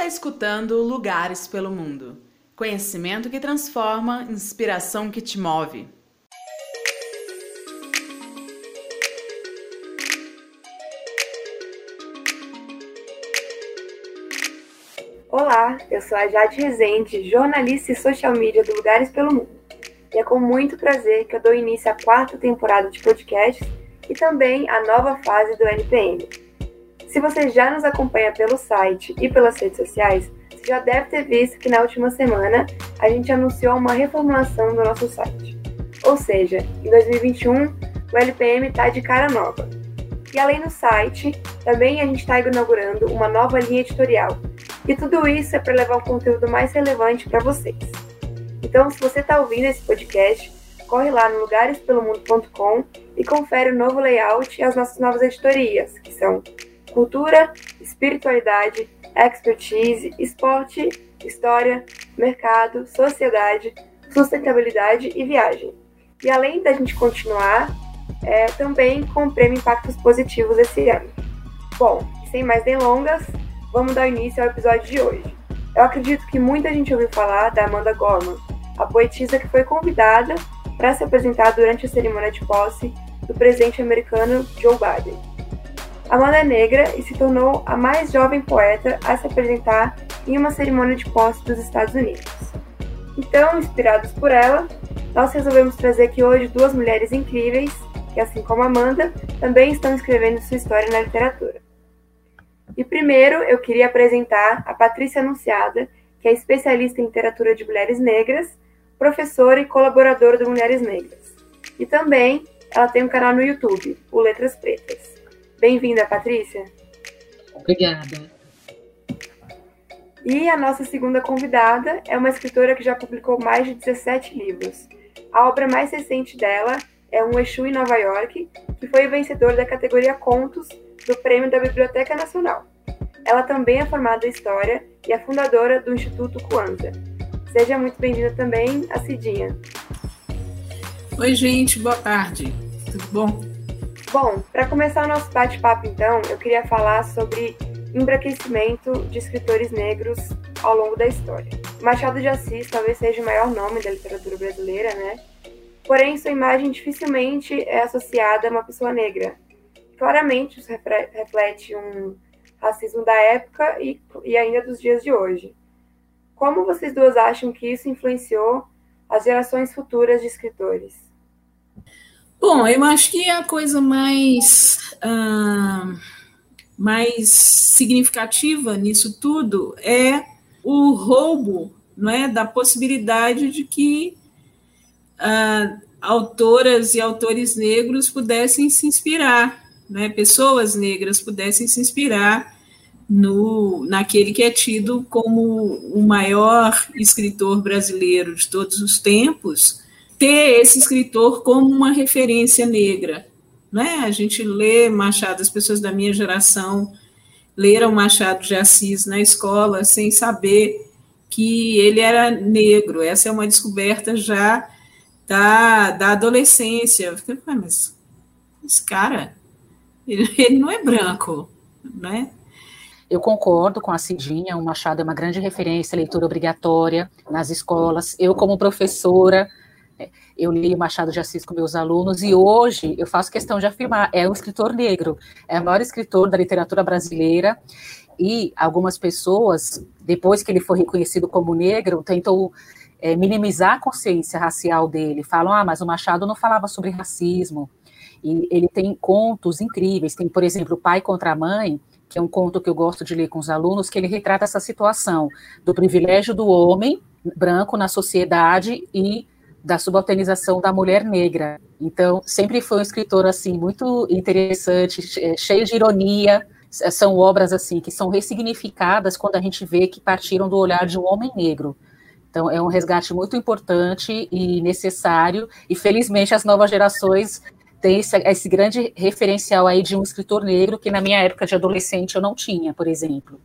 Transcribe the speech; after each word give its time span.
está 0.00 0.06
escutando 0.06 0.82
Lugares 0.82 1.46
pelo 1.46 1.70
Mundo. 1.70 2.16
Conhecimento 2.56 3.28
que 3.28 3.38
transforma, 3.38 4.26
inspiração 4.30 5.10
que 5.10 5.20
te 5.20 5.38
move. 5.38 5.86
Olá, 15.28 15.76
eu 15.90 16.00
sou 16.00 16.16
a 16.16 16.26
Jade 16.28 16.62
Rezende, 16.62 17.28
jornalista 17.28 17.92
e 17.92 17.96
social 17.96 18.32
media 18.32 18.64
do 18.64 18.74
Lugares 18.74 19.10
pelo 19.10 19.34
Mundo. 19.34 19.50
E 20.14 20.18
é 20.18 20.24
com 20.24 20.40
muito 20.40 20.78
prazer 20.78 21.26
que 21.26 21.36
eu 21.36 21.42
dou 21.42 21.52
início 21.52 21.90
à 21.90 21.94
quarta 22.02 22.38
temporada 22.38 22.88
de 22.88 23.02
podcasts 23.02 23.68
e 24.08 24.14
também 24.14 24.66
à 24.70 24.82
nova 24.86 25.22
fase 25.22 25.58
do 25.58 25.68
NPM. 25.68 26.26
Se 27.10 27.18
você 27.18 27.48
já 27.48 27.72
nos 27.72 27.82
acompanha 27.82 28.30
pelo 28.32 28.56
site 28.56 29.12
e 29.20 29.28
pelas 29.28 29.58
redes 29.60 29.78
sociais, 29.78 30.30
você 30.48 30.64
já 30.64 30.78
deve 30.78 31.06
ter 31.06 31.24
visto 31.24 31.58
que 31.58 31.68
na 31.68 31.80
última 31.80 32.08
semana 32.08 32.64
a 33.00 33.08
gente 33.08 33.32
anunciou 33.32 33.76
uma 33.76 33.94
reformulação 33.94 34.68
do 34.68 34.84
nosso 34.84 35.08
site. 35.08 35.58
Ou 36.04 36.16
seja, 36.16 36.58
em 36.58 36.88
2021 36.88 37.64
o 38.12 38.16
LPM 38.16 38.68
está 38.68 38.88
de 38.90 39.02
cara 39.02 39.28
nova. 39.28 39.68
E 40.32 40.38
além 40.38 40.60
do 40.60 40.70
site, 40.70 41.32
também 41.64 42.00
a 42.00 42.06
gente 42.06 42.20
está 42.20 42.38
inaugurando 42.38 43.06
uma 43.06 43.26
nova 43.26 43.58
linha 43.58 43.80
editorial. 43.80 44.38
E 44.86 44.94
tudo 44.94 45.26
isso 45.26 45.56
é 45.56 45.58
para 45.58 45.74
levar 45.74 45.96
um 45.96 46.02
conteúdo 46.02 46.48
mais 46.48 46.72
relevante 46.72 47.28
para 47.28 47.40
vocês. 47.40 47.74
Então, 48.62 48.88
se 48.88 49.00
você 49.00 49.18
está 49.18 49.40
ouvindo 49.40 49.64
esse 49.64 49.82
podcast, 49.82 50.52
corre 50.86 51.10
lá 51.10 51.28
no 51.28 51.40
lugarespelomundo.com 51.40 52.84
e 53.16 53.24
confere 53.24 53.72
o 53.72 53.76
novo 53.76 53.98
layout 53.98 54.60
e 54.60 54.62
as 54.62 54.76
nossas 54.76 55.00
novas 55.00 55.22
editorias, 55.22 55.98
que 55.98 56.12
são 56.12 56.40
cultura, 56.90 57.52
espiritualidade, 57.80 58.88
expertise, 59.16 60.14
esporte, 60.18 60.88
história, 61.24 61.84
mercado, 62.16 62.86
sociedade, 62.86 63.74
sustentabilidade 64.12 65.12
e 65.14 65.24
viagem. 65.24 65.74
E 66.22 66.30
além 66.30 66.62
da 66.62 66.72
gente 66.72 66.94
continuar, 66.94 67.70
é, 68.22 68.46
também 68.46 69.06
com 69.06 69.26
o 69.26 69.32
prêmio 69.32 69.58
Impactos 69.58 69.96
Positivos 69.96 70.58
esse 70.58 70.88
ano. 70.90 71.08
Bom, 71.78 72.06
sem 72.30 72.42
mais 72.42 72.62
delongas, 72.64 73.22
vamos 73.72 73.94
dar 73.94 74.08
início 74.08 74.42
ao 74.42 74.50
episódio 74.50 74.82
de 74.82 75.00
hoje. 75.00 75.36
Eu 75.74 75.84
acredito 75.84 76.26
que 76.26 76.38
muita 76.38 76.72
gente 76.72 76.92
ouviu 76.92 77.08
falar 77.10 77.50
da 77.50 77.64
Amanda 77.64 77.92
Gorman, 77.94 78.36
a 78.76 78.86
poetisa 78.86 79.38
que 79.38 79.48
foi 79.48 79.64
convidada 79.64 80.34
para 80.76 80.94
se 80.94 81.04
apresentar 81.04 81.52
durante 81.52 81.86
a 81.86 81.88
cerimônia 81.88 82.30
de 82.30 82.44
posse 82.44 82.92
do 83.26 83.34
presidente 83.34 83.80
americano 83.80 84.44
Joe 84.58 84.76
Biden. 84.76 85.29
Amanda 86.10 86.38
é 86.38 86.44
negra 86.44 86.96
e 86.96 87.02
se 87.02 87.14
tornou 87.14 87.62
a 87.64 87.76
mais 87.76 88.10
jovem 88.10 88.40
poeta 88.40 88.98
a 89.04 89.16
se 89.16 89.28
apresentar 89.28 89.96
em 90.26 90.36
uma 90.36 90.50
cerimônia 90.50 90.96
de 90.96 91.08
posse 91.08 91.44
dos 91.44 91.56
Estados 91.56 91.94
Unidos. 91.94 92.24
Então, 93.16 93.60
inspirados 93.60 94.10
por 94.10 94.32
ela, 94.32 94.66
nós 95.14 95.32
resolvemos 95.32 95.76
trazer 95.76 96.04
aqui 96.04 96.20
hoje 96.20 96.48
duas 96.48 96.74
mulheres 96.74 97.12
incríveis 97.12 97.72
que, 98.12 98.18
assim 98.18 98.42
como 98.42 98.64
Amanda, 98.64 99.12
também 99.38 99.70
estão 99.72 99.94
escrevendo 99.94 100.40
sua 100.40 100.56
história 100.56 100.90
na 100.90 101.02
literatura. 101.02 101.62
E 102.76 102.82
primeiro 102.82 103.44
eu 103.44 103.58
queria 103.58 103.86
apresentar 103.86 104.64
a 104.66 104.74
Patrícia 104.74 105.20
Anunciada, 105.20 105.88
que 106.20 106.26
é 106.26 106.32
especialista 106.32 107.00
em 107.00 107.04
literatura 107.04 107.54
de 107.54 107.64
mulheres 107.64 108.00
negras, 108.00 108.58
professora 108.98 109.60
e 109.60 109.64
colaboradora 109.64 110.36
do 110.36 110.50
Mulheres 110.50 110.82
Negras. 110.82 111.36
E 111.78 111.86
também 111.86 112.44
ela 112.72 112.88
tem 112.88 113.04
um 113.04 113.08
canal 113.08 113.32
no 113.32 113.42
YouTube, 113.42 113.96
o 114.10 114.20
Letras 114.20 114.56
Pretas. 114.56 115.19
Bem-vinda, 115.60 116.06
Patrícia. 116.06 116.64
Obrigada. 117.54 118.30
E 120.24 120.48
a 120.48 120.56
nossa 120.56 120.84
segunda 120.84 121.20
convidada 121.20 122.02
é 122.08 122.16
uma 122.16 122.30
escritora 122.30 122.74
que 122.74 122.82
já 122.82 122.94
publicou 122.94 123.38
mais 123.38 123.66
de 123.66 123.74
17 123.74 124.36
livros. 124.36 124.88
A 125.32 125.48
obra 125.48 125.68
mais 125.68 125.90
recente 125.90 126.36
dela 126.36 126.78
é 127.12 127.22
Um 127.22 127.38
Exu 127.38 127.66
em 127.66 127.72
Nova 127.72 127.96
York, 127.96 128.48
que 128.78 128.86
foi 128.86 129.06
vencedor 129.06 129.54
da 129.54 129.66
categoria 129.66 130.14
Contos 130.14 130.68
do 131.06 131.16
Prêmio 131.16 131.50
da 131.50 131.58
Biblioteca 131.58 132.14
Nacional. 132.14 132.64
Ela 133.26 133.42
também 133.42 133.80
é 133.80 133.86
formada 133.86 134.26
em 134.26 134.30
História 134.30 134.82
e 135.06 135.12
é 135.12 135.18
fundadora 135.18 135.80
do 135.80 135.94
Instituto 135.94 136.42
Kwanzaa. 136.48 136.92
Seja 137.52 137.78
muito 137.78 138.00
bem-vinda 138.00 138.32
também, 138.34 138.86
a 138.90 139.00
Cidinha. 139.00 139.56
Oi, 141.18 141.34
gente, 141.34 141.78
boa 141.80 141.96
tarde. 141.96 142.52
Tudo 142.90 143.06
bom? 143.12 143.49
Bom, 144.12 144.42
para 144.50 144.66
começar 144.66 145.04
o 145.04 145.08
nosso 145.08 145.30
bate-papo, 145.30 145.86
então, 145.86 146.20
eu 146.28 146.36
queria 146.36 146.66
falar 146.66 147.04
sobre 147.04 147.56
embranquecimento 147.94 148.92
de 149.04 149.18
escritores 149.18 149.70
negros 149.70 150.18
ao 150.64 150.76
longo 150.76 150.96
da 150.96 151.06
história. 151.06 151.52
Machado 151.80 152.20
de 152.20 152.26
Assis 152.26 152.68
talvez 152.68 152.98
seja 152.98 153.22
o 153.22 153.24
maior 153.24 153.48
nome 153.52 153.80
da 153.80 153.92
literatura 153.92 154.36
brasileira, 154.36 154.92
né? 154.96 155.20
Porém, 155.84 156.18
sua 156.18 156.32
imagem 156.32 156.72
dificilmente 156.72 157.62
é 157.62 157.82
associada 157.82 158.48
a 158.48 158.50
uma 158.50 158.64
pessoa 158.64 158.92
negra. 158.92 159.36
Claramente, 159.96 160.58
isso 160.58 160.68
reflete 160.68 161.76
um 161.76 162.16
racismo 162.60 163.04
da 163.04 163.14
época 163.14 163.80
e, 163.80 164.00
e 164.24 164.36
ainda 164.36 164.60
dos 164.62 164.80
dias 164.80 165.04
de 165.04 165.12
hoje. 165.12 165.54
Como 166.34 166.64
vocês 166.64 166.92
duas 166.92 167.16
acham 167.16 167.52
que 167.52 167.70
isso 167.70 167.88
influenciou 167.88 168.64
as 169.08 169.22
gerações 169.22 169.72
futuras 169.72 170.20
de 170.20 170.26
escritores? 170.26 171.09
Bom, 172.40 172.66
eu 172.66 172.82
acho 172.84 173.10
que 173.10 173.28
a 173.28 173.44
coisa 173.44 173.82
mais, 173.82 174.78
uh, 175.04 175.94
mais 176.78 177.28
significativa 177.28 178.76
nisso 178.78 179.20
tudo 179.20 179.74
é 179.78 180.24
o 180.64 180.92
roubo 180.92 181.72
não 181.94 182.10
é, 182.10 182.26
da 182.26 182.46
possibilidade 182.46 183.50
de 183.50 183.64
que 183.64 184.16
uh, 185.20 185.80
autoras 186.00 186.94
e 186.94 187.00
autores 187.00 187.56
negros 187.56 188.08
pudessem 188.08 188.70
se 188.70 188.86
inspirar, 188.86 189.62
né, 189.88 190.08
pessoas 190.08 190.74
negras 190.74 191.20
pudessem 191.20 191.68
se 191.68 191.78
inspirar 191.78 192.58
no, 193.08 193.84
naquele 193.84 194.32
que 194.32 194.42
é 194.42 194.50
tido 194.50 195.04
como 195.10 195.74
o 195.92 196.02
maior 196.02 196.86
escritor 196.94 197.60
brasileiro 197.60 198.34
de 198.34 198.48
todos 198.48 198.80
os 198.80 198.98
tempos, 198.98 199.82
ter 200.20 200.60
esse 200.60 200.78
escritor 200.78 201.42
como 201.42 201.66
uma 201.66 201.92
referência 201.92 202.66
negra. 202.66 203.26
Né? 203.72 204.02
A 204.04 204.10
gente 204.10 204.42
lê 204.42 204.90
Machado, 204.90 205.40
as 205.40 205.48
pessoas 205.48 205.80
da 205.80 205.90
minha 205.90 206.12
geração 206.12 206.92
leram 207.56 207.90
Machado 207.90 208.42
de 208.42 208.54
Assis 208.54 209.06
na 209.06 209.18
escola 209.18 209.82
sem 209.82 210.10
saber 210.10 210.86
que 211.30 211.78
ele 211.78 212.00
era 212.00 212.30
negro. 212.30 213.00
Essa 213.00 213.30
é 213.30 213.32
uma 213.32 213.46
descoberta 213.46 214.14
já 214.14 214.68
da, 215.26 215.92
da 215.92 216.12
adolescência. 216.12 217.16
Fiquei, 217.16 217.38
mas 217.46 217.96
esse 218.62 218.84
cara, 218.84 219.34
ele, 220.06 220.28
ele 220.36 220.58
não 220.58 220.70
é 220.70 220.82
branco, 220.84 221.48
né? 221.82 222.30
Eu 223.08 223.20
concordo 223.20 223.80
com 223.80 223.90
a 223.90 223.98
Cidinha, 223.98 224.56
o 224.56 224.62
Machado 224.62 225.00
é 225.00 225.04
uma 225.04 225.14
grande 225.14 225.40
referência, 225.40 225.96
leitura 225.96 226.26
obrigatória 226.26 227.10
nas 227.30 227.48
escolas. 227.48 228.14
Eu, 228.20 228.34
como 228.34 228.58
professora, 228.58 229.48
eu 230.36 230.52
li 230.52 230.74
Machado 230.76 231.10
de 231.12 231.20
Assis 231.20 231.44
com 231.44 231.54
meus 231.54 231.74
alunos 231.74 232.22
e 232.22 232.34
hoje 232.34 232.94
eu 232.98 233.06
faço 233.06 233.30
questão 233.30 233.58
de 233.58 233.66
afirmar, 233.66 234.10
é 234.12 234.28
um 234.28 234.32
escritor 234.32 234.72
negro, 234.72 235.18
é 235.48 235.60
o 235.60 235.64
maior 235.64 235.80
escritor 235.80 236.30
da 236.30 236.36
literatura 236.36 236.82
brasileira 236.82 237.58
e 238.18 238.52
algumas 238.56 238.98
pessoas, 238.98 239.84
depois 240.00 240.42
que 240.42 240.52
ele 240.52 240.60
foi 240.60 240.78
reconhecido 240.78 241.26
como 241.26 241.54
negro, 241.54 242.02
tentam 242.02 242.52
é, 243.00 243.16
minimizar 243.16 243.74
a 243.74 243.80
consciência 243.80 244.38
racial 244.38 244.86
dele, 244.86 245.22
falam, 245.22 245.52
ah, 245.52 245.64
mas 245.64 245.80
o 245.80 245.86
Machado 245.86 246.26
não 246.26 246.34
falava 246.34 246.68
sobre 246.68 246.90
racismo, 246.90 247.68
e 248.22 248.46
ele 248.50 248.68
tem 248.68 248.94
contos 249.00 249.60
incríveis, 249.60 250.14
tem, 250.14 250.28
por 250.28 250.42
exemplo, 250.42 250.74
O 250.74 250.78
Pai 250.78 251.00
contra 251.00 251.32
a 251.32 251.36
Mãe, 251.36 251.80
que 252.08 252.18
é 252.18 252.22
um 252.22 252.28
conto 252.28 252.60
que 252.60 252.68
eu 252.68 252.74
gosto 252.74 253.04
de 253.04 253.14
ler 253.14 253.28
com 253.28 253.38
os 253.38 253.48
alunos, 253.48 253.88
que 253.88 253.98
ele 253.98 254.08
retrata 254.08 254.44
essa 254.44 254.60
situação 254.60 255.28
do 255.64 255.72
privilégio 255.72 256.34
do 256.34 256.46
homem 256.46 257.00
branco 257.36 257.76
na 257.76 257.88
sociedade 257.88 258.86
e 258.92 259.26
da 259.62 259.78
subalternização 259.78 260.60
da 260.60 260.72
mulher 260.72 261.04
negra. 261.04 261.60
Então, 261.80 262.22
sempre 262.24 262.60
foi 262.60 262.78
um 262.78 262.82
escritor 262.82 263.26
assim 263.26 263.58
muito 263.58 264.06
interessante, 264.10 265.02
cheio 265.38 265.64
de 265.64 265.74
ironia. 265.74 266.46
São 266.70 267.16
obras 267.16 267.52
assim 267.52 267.80
que 267.80 267.90
são 267.90 268.08
ressignificadas 268.08 269.16
quando 269.16 269.36
a 269.36 269.40
gente 269.40 269.64
vê 269.64 269.86
que 269.86 270.00
partiram 270.00 270.48
do 270.48 270.56
olhar 270.56 270.86
de 270.86 270.98
um 270.98 271.04
homem 271.04 271.30
negro. 271.36 271.76
Então, 272.30 272.50
é 272.50 272.62
um 272.62 272.68
resgate 272.68 273.12
muito 273.12 273.36
importante 273.36 274.28
e 274.30 274.60
necessário. 274.62 275.48
E 275.68 275.74
felizmente 275.74 276.34
as 276.34 276.44
novas 276.44 276.70
gerações 276.70 277.42
têm 277.80 277.98
esse, 277.98 278.16
esse 278.18 278.48
grande 278.48 278.92
referencial 278.96 279.66
aí 279.66 279.82
de 279.82 279.96
um 279.96 280.02
escritor 280.02 280.44
negro 280.44 280.78
que 280.78 280.90
na 280.90 281.00
minha 281.00 281.20
época 281.20 281.44
de 281.44 281.54
adolescente 281.54 282.14
eu 282.14 282.22
não 282.22 282.34
tinha, 282.34 282.72
por 282.72 282.86
exemplo. 282.86 283.40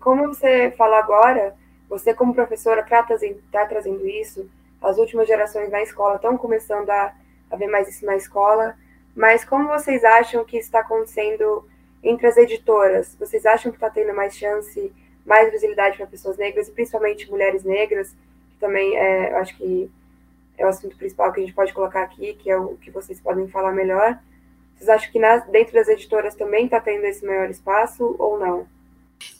Como 0.00 0.28
você 0.28 0.72
fala 0.78 0.98
agora, 0.98 1.54
você 1.88 2.14
como 2.14 2.32
professora 2.32 2.80
está 2.80 3.02
trazendo, 3.02 3.38
tá 3.52 3.66
trazendo 3.66 4.06
isso 4.06 4.48
as 4.80 4.98
últimas 4.98 5.28
gerações 5.28 5.70
na 5.70 5.82
escola 5.82 6.16
estão 6.16 6.36
começando 6.36 6.90
a, 6.90 7.14
a 7.50 7.56
ver 7.56 7.68
mais 7.68 7.88
isso 7.88 8.04
na 8.04 8.16
escola, 8.16 8.76
mas 9.14 9.44
como 9.44 9.68
vocês 9.68 10.04
acham 10.04 10.44
que 10.44 10.56
está 10.56 10.80
acontecendo 10.80 11.66
entre 12.02 12.26
as 12.26 12.36
editoras? 12.36 13.16
Vocês 13.18 13.44
acham 13.44 13.70
que 13.70 13.76
está 13.76 13.90
tendo 13.90 14.14
mais 14.14 14.36
chance, 14.36 14.92
mais 15.26 15.50
visibilidade 15.50 15.96
para 15.96 16.06
pessoas 16.06 16.36
negras 16.36 16.68
e 16.68 16.72
principalmente 16.72 17.30
mulheres 17.30 17.64
negras, 17.64 18.10
que 18.10 18.58
também 18.58 18.96
é, 18.96 19.32
eu 19.32 19.36
acho 19.36 19.56
que 19.56 19.90
é 20.56 20.64
o 20.64 20.68
assunto 20.68 20.96
principal 20.96 21.32
que 21.32 21.40
a 21.40 21.42
gente 21.42 21.54
pode 21.54 21.72
colocar 21.72 22.02
aqui, 22.02 22.34
que 22.34 22.50
é 22.50 22.56
o 22.56 22.76
que 22.76 22.90
vocês 22.90 23.20
podem 23.20 23.48
falar 23.48 23.72
melhor. 23.72 24.18
Vocês 24.76 24.88
acham 24.88 25.10
que 25.10 25.18
nas, 25.18 25.46
dentro 25.48 25.74
das 25.74 25.88
editoras 25.88 26.34
também 26.34 26.64
está 26.64 26.80
tendo 26.80 27.04
esse 27.04 27.24
maior 27.24 27.50
espaço 27.50 28.16
ou 28.18 28.38
não? 28.38 28.66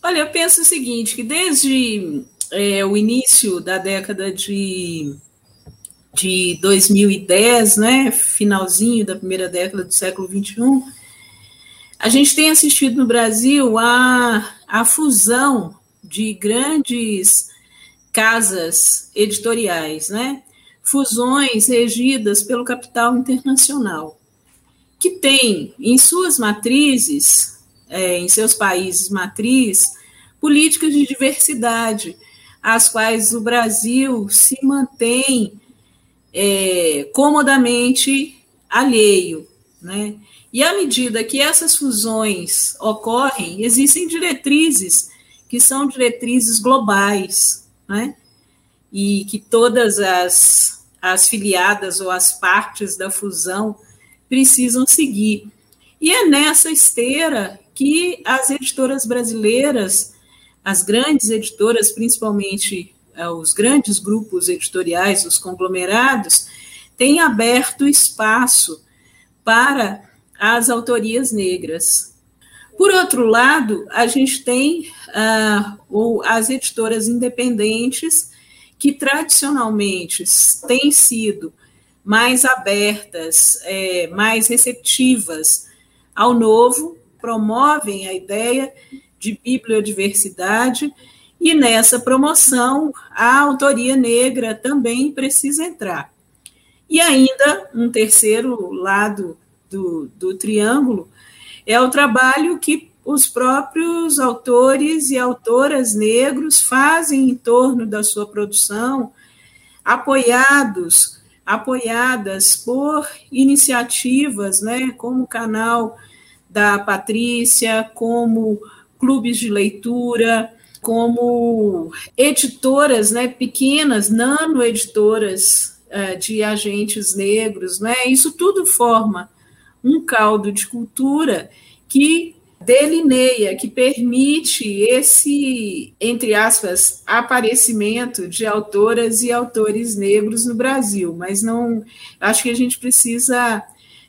Olha, 0.03 0.19
eu 0.19 0.31
penso 0.31 0.61
o 0.61 0.65
seguinte, 0.65 1.17
que 1.17 1.23
desde 1.23 2.25
é, 2.53 2.85
o 2.85 2.97
início 2.97 3.61
da 3.61 3.79
década 3.79 4.33
de, 4.33 5.17
de 6.13 6.59
2010, 6.61 7.77
né, 7.77 8.11
finalzinho 8.11 9.07
da 9.07 9.17
primeira 9.17 9.49
década 9.49 9.85
do 9.85 9.93
século 9.93 10.29
XXI, 10.29 10.83
a 11.99 12.09
gente 12.09 12.35
tem 12.35 12.51
assistido 12.51 12.97
no 12.97 13.07
Brasil 13.07 13.79
a, 13.79 14.55
a 14.67 14.85
fusão 14.85 15.77
de 16.03 16.33
grandes 16.35 17.51
casas 18.13 19.11
editoriais, 19.15 20.09
né? 20.09 20.43
Fusões 20.83 21.69
regidas 21.69 22.43
pelo 22.43 22.65
capital 22.65 23.17
internacional 23.17 24.21
que 25.01 25.13
tem 25.13 25.75
em 25.81 25.97
suas 25.97 26.39
matrizes, 26.39 27.59
é, 27.89 28.19
em 28.19 28.29
seus 28.29 28.53
países 28.53 29.09
matriz, 29.09 29.95
políticas 30.39 30.93
de 30.93 31.07
diversidade, 31.07 32.17
às 32.63 32.91
quais 32.91 33.33
o 33.33 33.41
Brasil 33.41 34.29
se 34.29 34.59
mantém 34.63 35.55
é, 36.33 37.09
comodamente 37.13 38.39
alheio. 38.69 39.47
Né? 39.81 40.17
E 40.53 40.63
à 40.63 40.75
medida 40.75 41.25
que 41.25 41.41
essas 41.41 41.77
fusões 41.77 42.77
ocorrem, 42.81 43.63
existem 43.63 44.07
diretrizes 44.07 45.11
que 45.49 45.59
são 45.59 45.87
diretrizes 45.87 46.61
globais, 46.61 47.69
né? 47.89 48.15
e 48.93 49.25
que 49.25 49.39
todas 49.39 49.99
as, 49.99 50.85
as 51.01 51.29
filiadas 51.29 52.01
ou 52.01 52.11
as 52.11 52.33
partes 52.33 52.97
da 52.97 53.11
fusão 53.11 53.77
precisam 54.29 54.87
seguir. 54.87 55.49
E 56.01 56.13
é 56.13 56.27
nessa 56.27 56.71
esteira 56.71 57.61
que 57.75 58.23
as 58.25 58.51
editoras 58.51 59.05
brasileiras, 59.05 60.15
as 60.65 60.83
grandes 60.83 61.31
editoras, 61.31 61.93
principalmente 61.93 62.95
os 63.39 63.53
grandes 63.53 63.99
grupos 63.99 64.49
editoriais, 64.49 65.25
os 65.25 65.39
conglomerados, 65.39 66.49
têm 66.97 67.21
aberto 67.21 67.87
espaço 67.87 68.85
para 69.45 70.03
as 70.39 70.71
autorias 70.71 71.33
negras. 71.33 72.15
Por 72.77 72.91
outro 72.91 73.27
lado, 73.27 73.87
a 73.91 74.07
gente 74.07 74.43
tem 74.43 74.91
ah, 75.15 75.77
as 76.25 76.49
editoras 76.49 77.09
independentes, 77.09 78.31
que 78.79 78.93
tradicionalmente 78.93 80.25
têm 80.67 80.91
sido 80.91 81.53
mais 82.03 82.47
abertas, 82.47 83.59
é, 83.65 84.07
mais 84.09 84.49
receptivas 84.49 85.69
ao 86.15 86.33
novo, 86.33 86.97
promovem 87.21 88.09
a 88.09 88.15
ideia 88.15 88.73
de 89.19 89.39
bibliodiversidade 89.45 90.93
e 91.41 91.55
nessa 91.55 91.99
promoção 91.99 92.93
a 93.11 93.41
autoria 93.41 93.97
negra 93.97 94.55
também 94.55 95.11
precisa 95.11 95.65
entrar. 95.65 96.13
E 96.89 97.01
ainda 97.01 97.71
um 97.75 97.91
terceiro 97.91 98.73
lado 98.73 99.39
do, 99.71 100.11
do 100.17 100.37
triângulo 100.37 101.09
é 101.67 101.81
o 101.81 101.89
trabalho 101.89 102.59
que 102.59 102.91
os 103.05 103.27
próprios 103.27 104.19
autores 104.19 105.11
e 105.11 105.19
autoras 105.19 105.95
negros 105.95 106.61
fazem 106.61 107.31
em 107.31 107.35
torno 107.35 107.87
da 107.87 108.03
sua 108.03 108.27
produção, 108.27 109.13
apoiados 109.85 111.21
apoiadas 111.51 112.55
por 112.55 113.09
iniciativas, 113.33 114.61
né, 114.61 114.93
como 114.97 115.25
o 115.25 115.27
canal 115.27 115.99
da 116.49 116.79
Patrícia, 116.79 117.91
como 117.93 118.61
clubes 119.01 119.37
de 119.37 119.51
leitura, 119.51 120.53
como 120.81 121.93
editoras, 122.17 123.11
né, 123.11 123.29
pequenas, 123.29 124.09
nano-editoras 124.09 125.81
uh, 125.89 126.19
de 126.19 126.43
agentes 126.43 127.15
negros, 127.15 127.81
né, 127.81 127.95
isso 128.07 128.33
tudo 128.33 128.65
forma 128.65 129.31
um 129.83 130.05
caldo 130.05 130.53
de 130.53 130.67
cultura 130.67 131.51
que 131.89 132.35
delineia, 132.61 133.57
que 133.57 133.69
permite 133.69 134.83
esse, 134.83 135.95
entre 135.99 136.35
aspas, 136.35 137.03
aparecimento 137.07 138.29
de 138.29 138.45
autoras 138.45 139.23
e 139.23 139.33
autores 139.33 139.97
negros 139.97 140.45
no 140.45 140.55
Brasil, 140.55 141.15
mas 141.17 141.43
não 141.43 141.83
acho 142.21 142.43
que 142.43 142.51
a 142.51 142.55
gente 142.55 142.79
precisa 142.79 143.65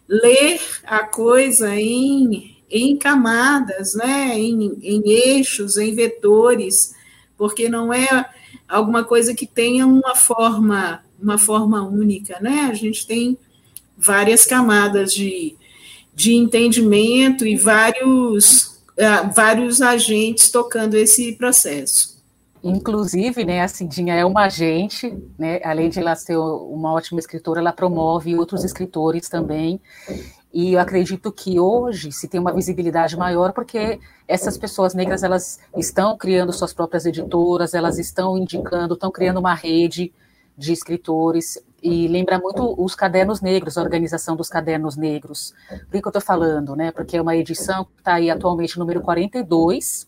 ler 0.07 0.59
a 0.83 0.99
coisa 0.99 1.73
em, 1.73 2.50
em 2.71 2.97
camadas, 2.97 3.93
né, 3.95 4.39
em, 4.39 4.77
em 4.81 5.09
eixos, 5.09 5.77
em 5.77 5.93
vetores, 5.93 6.93
porque 7.37 7.67
não 7.67 7.93
é 7.93 8.29
alguma 8.67 9.03
coisa 9.03 9.35
que 9.35 9.45
tenha 9.45 9.85
uma 9.85 10.15
forma, 10.15 11.03
uma 11.21 11.37
forma 11.37 11.83
única, 11.83 12.39
né? 12.39 12.69
A 12.71 12.73
gente 12.73 13.05
tem 13.05 13.37
várias 13.97 14.45
camadas 14.45 15.13
de 15.13 15.57
de 16.13 16.35
entendimento 16.35 17.45
e 17.45 17.55
vários, 17.55 18.65
uh, 18.91 19.31
vários 19.33 19.81
agentes 19.81 20.49
tocando 20.49 20.95
esse 20.95 21.33
processo. 21.33 22.21
Inclusive, 22.63 23.43
né, 23.43 23.61
a 23.61 23.67
Cidinha 23.67 24.13
é 24.13 24.23
uma 24.23 24.43
agente, 24.43 25.11
né, 25.37 25.59
além 25.63 25.89
de 25.89 25.99
ela 25.99 26.15
ser 26.15 26.37
uma 26.37 26.93
ótima 26.93 27.19
escritora, 27.19 27.59
ela 27.59 27.73
promove 27.73 28.35
outros 28.37 28.63
escritores 28.63 29.27
também. 29.27 29.81
E 30.53 30.73
eu 30.73 30.79
acredito 30.79 31.31
que 31.31 31.59
hoje 31.59 32.11
se 32.11 32.27
tem 32.27 32.39
uma 32.39 32.53
visibilidade 32.53 33.15
maior 33.17 33.53
porque 33.53 33.99
essas 34.27 34.57
pessoas 34.57 34.93
negras 34.93 35.23
elas 35.23 35.59
estão 35.77 36.17
criando 36.17 36.51
suas 36.51 36.73
próprias 36.73 37.05
editoras, 37.05 37.73
elas 37.73 37.97
estão 37.97 38.37
indicando, 38.37 38.95
estão 38.95 39.11
criando 39.11 39.39
uma 39.39 39.53
rede 39.53 40.13
de 40.57 40.73
escritores 40.73 41.57
e 41.81 42.07
lembra 42.07 42.37
muito 42.37 42.75
os 42.77 42.93
cadernos 42.93 43.41
negros, 43.41 43.77
a 43.77 43.81
organização 43.81 44.35
dos 44.35 44.47
cadernos 44.47 44.95
negros. 44.95 45.53
Por 45.67 45.99
que, 45.99 46.05
eu 46.05 46.09
estou 46.09 46.21
falando, 46.21 46.75
né? 46.75 46.91
Porque 46.91 47.17
é 47.17 47.21
uma 47.21 47.35
edição 47.35 47.85
que 47.85 47.91
está 47.97 48.13
aí 48.15 48.29
atualmente 48.29 48.77
número 48.77 49.01
42, 49.01 50.07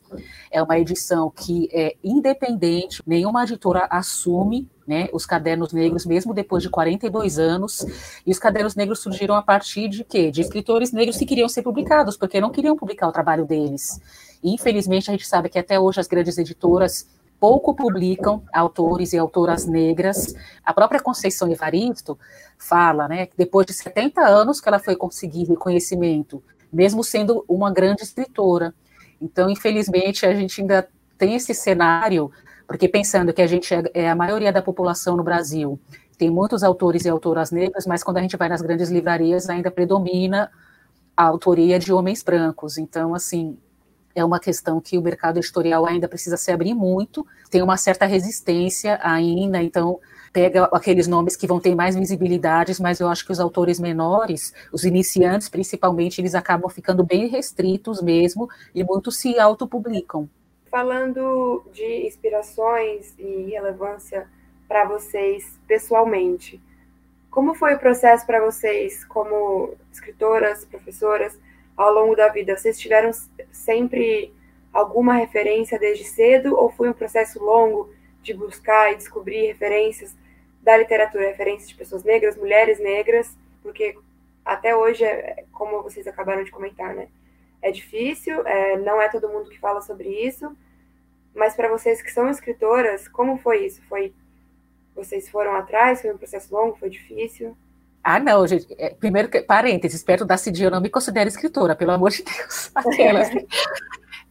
é 0.51 0.61
uma 0.61 0.77
edição 0.77 1.31
que 1.31 1.67
é 1.71 1.95
independente, 2.03 3.01
nenhuma 3.07 3.43
editora 3.43 3.87
assume 3.89 4.69
né, 4.85 5.07
os 5.13 5.25
cadernos 5.25 5.71
negros, 5.71 6.05
mesmo 6.05 6.33
depois 6.33 6.61
de 6.61 6.69
42 6.69 7.39
anos, 7.39 7.85
e 8.25 8.31
os 8.31 8.37
cadernos 8.37 8.75
negros 8.75 8.99
surgiram 8.99 9.35
a 9.35 9.41
partir 9.41 9.87
de 9.87 10.03
quê? 10.03 10.29
De 10.29 10.41
escritores 10.41 10.91
negros 10.91 11.17
que 11.17 11.25
queriam 11.25 11.47
ser 11.47 11.63
publicados, 11.63 12.17
porque 12.17 12.41
não 12.41 12.51
queriam 12.51 12.75
publicar 12.75 13.07
o 13.07 13.11
trabalho 13.11 13.45
deles. 13.45 14.01
Infelizmente, 14.43 15.09
a 15.09 15.13
gente 15.13 15.25
sabe 15.25 15.49
que 15.49 15.57
até 15.57 15.79
hoje 15.79 16.01
as 16.01 16.07
grandes 16.07 16.37
editoras 16.37 17.07
pouco 17.43 17.75
publicam 17.75 18.41
autores 18.53 19.11
e 19.11 19.17
autoras 19.17 19.65
negras. 19.65 20.33
A 20.63 20.73
própria 20.73 21.01
Conceição 21.01 21.51
Evaristo 21.51 22.17
fala, 22.57 23.05
né, 23.05 23.25
que 23.25 23.35
depois 23.35 23.67
de 23.67 23.73
70 23.73 24.21
anos 24.21 24.61
que 24.61 24.69
ela 24.69 24.79
foi 24.79 24.95
conseguir 24.95 25.43
reconhecimento, 25.43 26.41
mesmo 26.71 27.03
sendo 27.03 27.43
uma 27.45 27.69
grande 27.69 28.01
escritora. 28.01 28.73
Então, 29.21 29.49
infelizmente, 29.49 30.25
a 30.25 30.33
gente 30.33 30.61
ainda 30.61 30.87
tem 31.17 31.35
esse 31.35 31.53
cenário, 31.53 32.31
porque 32.65 32.87
pensando 32.87 33.33
que 33.33 33.41
a 33.41 33.47
gente 33.47 33.73
é, 33.73 33.83
é 33.93 34.09
a 34.09 34.15
maioria 34.15 34.53
da 34.53 34.61
população 34.61 35.17
no 35.17 35.23
Brasil, 35.23 35.77
tem 36.17 36.29
muitos 36.29 36.63
autores 36.63 37.03
e 37.03 37.09
autoras 37.09 37.51
negras, 37.51 37.85
mas 37.85 38.05
quando 38.05 38.19
a 38.19 38.21
gente 38.21 38.37
vai 38.37 38.47
nas 38.47 38.61
grandes 38.61 38.89
livrarias 38.89 39.49
ainda 39.49 39.69
predomina 39.69 40.49
a 41.17 41.25
autoria 41.25 41.77
de 41.77 41.91
homens 41.91 42.23
brancos. 42.23 42.77
Então, 42.77 43.13
assim, 43.13 43.57
é 44.15 44.23
uma 44.23 44.39
questão 44.39 44.79
que 44.79 44.97
o 44.97 45.01
mercado 45.01 45.37
editorial 45.37 45.85
ainda 45.85 46.07
precisa 46.07 46.37
se 46.37 46.51
abrir 46.51 46.73
muito, 46.73 47.25
tem 47.49 47.61
uma 47.61 47.77
certa 47.77 48.05
resistência 48.05 48.99
ainda, 49.01 49.61
então 49.61 49.99
pega 50.31 50.65
aqueles 50.65 51.07
nomes 51.07 51.35
que 51.35 51.45
vão 51.45 51.59
ter 51.59 51.75
mais 51.75 51.95
visibilidades, 51.95 52.79
mas 52.79 52.99
eu 52.99 53.07
acho 53.07 53.25
que 53.25 53.31
os 53.31 53.39
autores 53.39 53.79
menores, 53.79 54.53
os 54.71 54.83
iniciantes 54.83 55.47
principalmente, 55.47 56.19
eles 56.19 56.33
acabam 56.33 56.69
ficando 56.69 57.03
bem 57.03 57.27
restritos 57.27 58.01
mesmo 58.01 58.49
e 58.73 58.83
muitos 58.83 59.17
se 59.17 59.39
autopublicam. 59.39 60.27
Falando 60.71 61.63
de 61.71 62.07
inspirações 62.07 63.13
e 63.19 63.51
relevância 63.51 64.27
para 64.67 64.85
vocês 64.85 65.59
pessoalmente, 65.67 66.59
como 67.29 67.53
foi 67.53 67.75
o 67.75 67.79
processo 67.79 68.25
para 68.25 68.43
vocês 68.43 69.05
como 69.05 69.75
escritoras, 69.91 70.65
professoras, 70.65 71.37
ao 71.75 71.93
longo 71.93 72.15
da 72.15 72.27
vida? 72.29 72.57
Vocês 72.57 72.79
tiveram 72.79 73.11
sempre 73.51 74.33
alguma 74.71 75.13
referência 75.13 75.77
desde 75.79 76.03
cedo 76.03 76.55
ou 76.57 76.69
foi 76.69 76.89
um 76.89 76.93
processo 76.93 77.43
longo 77.43 77.93
de 78.21 78.33
buscar 78.33 78.91
e 78.91 78.95
descobrir 78.95 79.47
referências 79.47 80.15
da 80.61 80.77
literatura, 80.77 81.27
referências 81.27 81.69
de 81.69 81.75
pessoas 81.75 82.03
negras, 82.03 82.37
mulheres 82.37 82.79
negras? 82.79 83.37
Porque 83.61 83.97
até 84.45 84.75
hoje, 84.75 85.03
é, 85.03 85.45
como 85.51 85.81
vocês 85.83 86.07
acabaram 86.07 86.43
de 86.43 86.51
comentar, 86.51 86.93
né? 86.93 87.07
É 87.61 87.71
difícil, 87.71 88.45
é, 88.45 88.77
não 88.77 89.01
é 89.01 89.09
todo 89.09 89.29
mundo 89.29 89.49
que 89.49 89.59
fala 89.59 89.81
sobre 89.81 90.09
isso. 90.09 90.55
mas 91.35 91.55
para 91.55 91.69
vocês 91.69 92.01
que 92.01 92.11
são 92.11 92.29
escritoras, 92.29 93.07
como 93.07 93.37
foi 93.37 93.65
isso? 93.65 93.81
Foi 93.89 94.13
vocês 94.95 95.29
foram 95.29 95.55
atrás? 95.55 96.01
Foi 96.01 96.11
um 96.11 96.17
processo 96.17 96.53
longo? 96.53 96.77
Foi 96.77 96.89
difícil? 96.89 97.57
Ah, 98.03 98.19
não, 98.19 98.45
gente. 98.45 98.67
É, 98.77 98.89
primeiro, 98.89 99.29
parênteses, 99.45 100.03
perto 100.03 100.25
da 100.25 100.35
Cidinha, 100.35 100.67
eu 100.67 100.71
não 100.71 100.81
me 100.81 100.89
considero 100.89 101.29
escritora, 101.29 101.75
pelo 101.75 101.91
amor 101.91 102.11
de 102.11 102.23
Deus. 102.23 102.69
Aquelas. 102.75 103.29